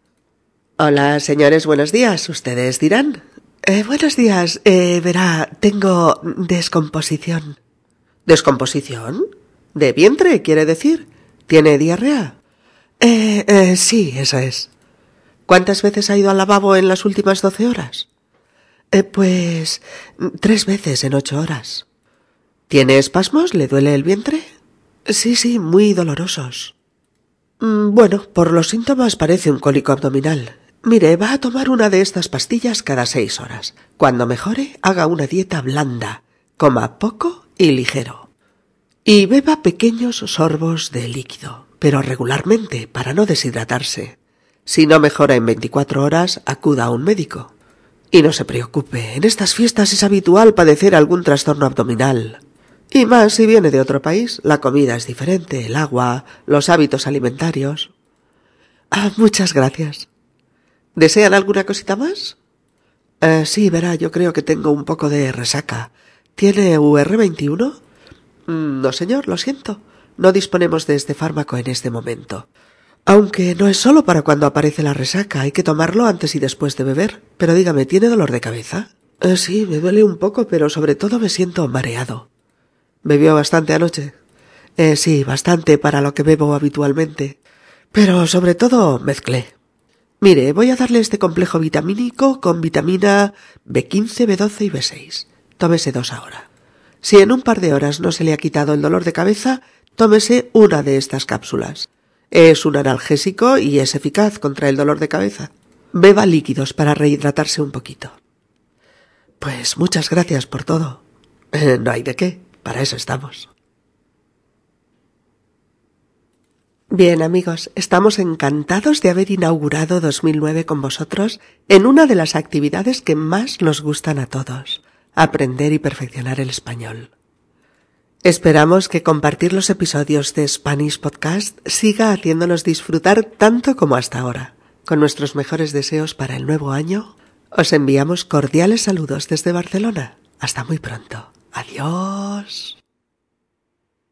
Hola, 0.76 1.20
señores, 1.20 1.66
buenos 1.66 1.92
días. 1.92 2.28
Ustedes 2.28 2.80
dirán. 2.80 3.22
Eh, 3.66 3.82
buenos 3.82 4.14
días. 4.16 4.60
Eh, 4.66 5.00
verá, 5.02 5.48
tengo 5.58 6.20
descomposición. 6.22 7.58
¿Descomposición? 8.26 9.24
¿De 9.72 9.94
vientre, 9.94 10.42
quiere 10.42 10.66
decir? 10.66 11.08
¿Tiene 11.46 11.78
diarrea? 11.78 12.34
Eh, 13.00 13.44
eh, 13.48 13.76
sí, 13.78 14.12
eso 14.16 14.36
es. 14.36 14.68
¿Cuántas 15.46 15.80
veces 15.80 16.10
ha 16.10 16.16
ido 16.18 16.28
al 16.30 16.36
lavabo 16.36 16.76
en 16.76 16.88
las 16.88 17.06
últimas 17.06 17.40
doce 17.40 17.66
horas? 17.66 18.08
Eh, 18.90 19.02
pues 19.02 19.80
tres 20.40 20.66
veces 20.66 21.02
en 21.02 21.14
ocho 21.14 21.40
horas. 21.40 21.86
¿Tiene 22.68 22.98
espasmos? 22.98 23.54
¿Le 23.54 23.66
duele 23.66 23.94
el 23.94 24.02
vientre? 24.02 24.42
Sí, 25.06 25.36
sí, 25.36 25.58
muy 25.58 25.94
dolorosos. 25.94 26.74
Mm, 27.60 27.94
bueno, 27.94 28.24
por 28.30 28.52
los 28.52 28.68
síntomas 28.68 29.16
parece 29.16 29.50
un 29.50 29.58
cólico 29.58 29.92
abdominal. 29.92 30.58
Mire, 30.86 31.16
va 31.16 31.32
a 31.32 31.40
tomar 31.40 31.70
una 31.70 31.88
de 31.88 32.02
estas 32.02 32.28
pastillas 32.28 32.82
cada 32.82 33.06
seis 33.06 33.40
horas. 33.40 33.74
Cuando 33.96 34.26
mejore, 34.26 34.76
haga 34.82 35.06
una 35.06 35.26
dieta 35.26 35.62
blanda, 35.62 36.24
coma 36.58 36.98
poco 36.98 37.46
y 37.56 37.72
ligero. 37.72 38.28
Y 39.02 39.24
beba 39.24 39.62
pequeños 39.62 40.18
sorbos 40.18 40.90
de 40.90 41.08
líquido, 41.08 41.66
pero 41.78 42.02
regularmente 42.02 42.86
para 42.86 43.14
no 43.14 43.24
deshidratarse. 43.24 44.18
Si 44.66 44.86
no 44.86 45.00
mejora 45.00 45.36
en 45.36 45.46
veinticuatro 45.46 46.02
horas, 46.02 46.42
acuda 46.44 46.84
a 46.84 46.90
un 46.90 47.02
médico. 47.02 47.54
Y 48.10 48.20
no 48.20 48.34
se 48.34 48.44
preocupe, 48.44 49.14
en 49.14 49.24
estas 49.24 49.54
fiestas 49.54 49.90
es 49.94 50.02
habitual 50.02 50.52
padecer 50.52 50.94
algún 50.94 51.24
trastorno 51.24 51.64
abdominal. 51.64 52.40
Y 52.90 53.06
más 53.06 53.32
si 53.32 53.46
viene 53.46 53.70
de 53.70 53.80
otro 53.80 54.02
país, 54.02 54.38
la 54.44 54.60
comida 54.60 54.96
es 54.96 55.06
diferente, 55.06 55.64
el 55.64 55.76
agua, 55.76 56.26
los 56.44 56.68
hábitos 56.68 57.06
alimentarios. 57.06 57.90
Ah, 58.90 59.12
muchas 59.16 59.54
gracias. 59.54 60.08
¿Desean 60.94 61.34
alguna 61.34 61.64
cosita 61.64 61.96
más? 61.96 62.36
Eh, 63.20 63.44
sí, 63.46 63.70
verá, 63.70 63.94
yo 63.94 64.10
creo 64.10 64.32
que 64.32 64.42
tengo 64.42 64.70
un 64.70 64.84
poco 64.84 65.08
de 65.08 65.32
resaca. 65.32 65.90
¿Tiene 66.34 66.78
UR21? 66.78 67.80
Mm, 68.46 68.80
no, 68.80 68.92
señor, 68.92 69.28
lo 69.28 69.36
siento. 69.36 69.80
No 70.16 70.32
disponemos 70.32 70.86
de 70.86 70.94
este 70.94 71.14
fármaco 71.14 71.56
en 71.56 71.68
este 71.68 71.90
momento. 71.90 72.48
Aunque 73.06 73.54
no 73.54 73.68
es 73.68 73.76
solo 73.76 74.04
para 74.04 74.22
cuando 74.22 74.46
aparece 74.46 74.82
la 74.82 74.94
resaca, 74.94 75.42
hay 75.42 75.52
que 75.52 75.62
tomarlo 75.62 76.06
antes 76.06 76.34
y 76.34 76.38
después 76.38 76.76
de 76.76 76.84
beber. 76.84 77.22
Pero 77.36 77.54
dígame, 77.54 77.86
¿tiene 77.86 78.08
dolor 78.08 78.30
de 78.30 78.40
cabeza? 78.40 78.90
Eh, 79.20 79.36
sí, 79.36 79.66
me 79.68 79.80
duele 79.80 80.04
un 80.04 80.18
poco, 80.18 80.46
pero 80.46 80.68
sobre 80.70 80.94
todo 80.94 81.18
me 81.18 81.28
siento 81.28 81.66
mareado. 81.68 82.28
¿Bebió 83.02 83.34
bastante 83.34 83.74
anoche? 83.74 84.14
Eh, 84.76 84.96
sí, 84.96 85.24
bastante 85.24 85.76
para 85.78 86.00
lo 86.00 86.14
que 86.14 86.22
bebo 86.22 86.54
habitualmente. 86.54 87.40
Pero 87.92 88.26
sobre 88.26 88.54
todo 88.54 88.98
mezclé. 88.98 89.53
Mire, 90.24 90.54
voy 90.54 90.70
a 90.70 90.76
darle 90.76 91.00
este 91.00 91.18
complejo 91.18 91.58
vitamínico 91.58 92.40
con 92.40 92.62
vitamina 92.62 93.34
B15, 93.68 94.26
B12 94.26 94.60
y 94.62 94.70
B6. 94.70 95.26
Tómese 95.58 95.92
dos 95.92 96.14
ahora. 96.14 96.48
Si 97.02 97.18
en 97.18 97.30
un 97.30 97.42
par 97.42 97.60
de 97.60 97.74
horas 97.74 98.00
no 98.00 98.10
se 98.10 98.24
le 98.24 98.32
ha 98.32 98.38
quitado 98.38 98.72
el 98.72 98.80
dolor 98.80 99.04
de 99.04 99.12
cabeza, 99.12 99.60
tómese 99.96 100.48
una 100.54 100.82
de 100.82 100.96
estas 100.96 101.26
cápsulas. 101.26 101.90
Es 102.30 102.64
un 102.64 102.78
analgésico 102.78 103.58
y 103.58 103.80
es 103.80 103.94
eficaz 103.94 104.38
contra 104.38 104.70
el 104.70 104.78
dolor 104.78 104.98
de 104.98 105.08
cabeza. 105.08 105.50
Beba 105.92 106.24
líquidos 106.24 106.72
para 106.72 106.94
rehidratarse 106.94 107.60
un 107.60 107.70
poquito. 107.70 108.10
Pues 109.38 109.76
muchas 109.76 110.08
gracias 110.08 110.46
por 110.46 110.64
todo. 110.64 111.02
Eh, 111.52 111.76
no 111.78 111.90
hay 111.90 112.02
de 112.02 112.16
qué, 112.16 112.40
para 112.62 112.80
eso 112.80 112.96
estamos. 112.96 113.53
Bien 116.96 117.22
amigos, 117.22 117.72
estamos 117.74 118.20
encantados 118.20 119.02
de 119.02 119.10
haber 119.10 119.32
inaugurado 119.32 120.00
2009 120.00 120.64
con 120.64 120.80
vosotros 120.80 121.40
en 121.66 121.86
una 121.86 122.06
de 122.06 122.14
las 122.14 122.36
actividades 122.36 123.02
que 123.02 123.16
más 123.16 123.60
nos 123.60 123.80
gustan 123.80 124.20
a 124.20 124.26
todos, 124.26 124.80
aprender 125.12 125.72
y 125.72 125.80
perfeccionar 125.80 126.38
el 126.38 126.50
español. 126.50 127.10
Esperamos 128.22 128.88
que 128.88 129.02
compartir 129.02 129.52
los 129.52 129.70
episodios 129.70 130.34
de 130.34 130.46
Spanish 130.46 131.00
Podcast 131.00 131.58
siga 131.66 132.12
haciéndonos 132.12 132.62
disfrutar 132.62 133.24
tanto 133.24 133.74
como 133.74 133.96
hasta 133.96 134.20
ahora. 134.20 134.54
Con 134.86 135.00
nuestros 135.00 135.34
mejores 135.34 135.72
deseos 135.72 136.14
para 136.14 136.36
el 136.36 136.46
nuevo 136.46 136.70
año, 136.70 137.16
os 137.50 137.72
enviamos 137.72 138.24
cordiales 138.24 138.82
saludos 138.82 139.26
desde 139.26 139.50
Barcelona. 139.50 140.18
Hasta 140.38 140.62
muy 140.62 140.78
pronto. 140.78 141.32
Adiós. 141.50 142.83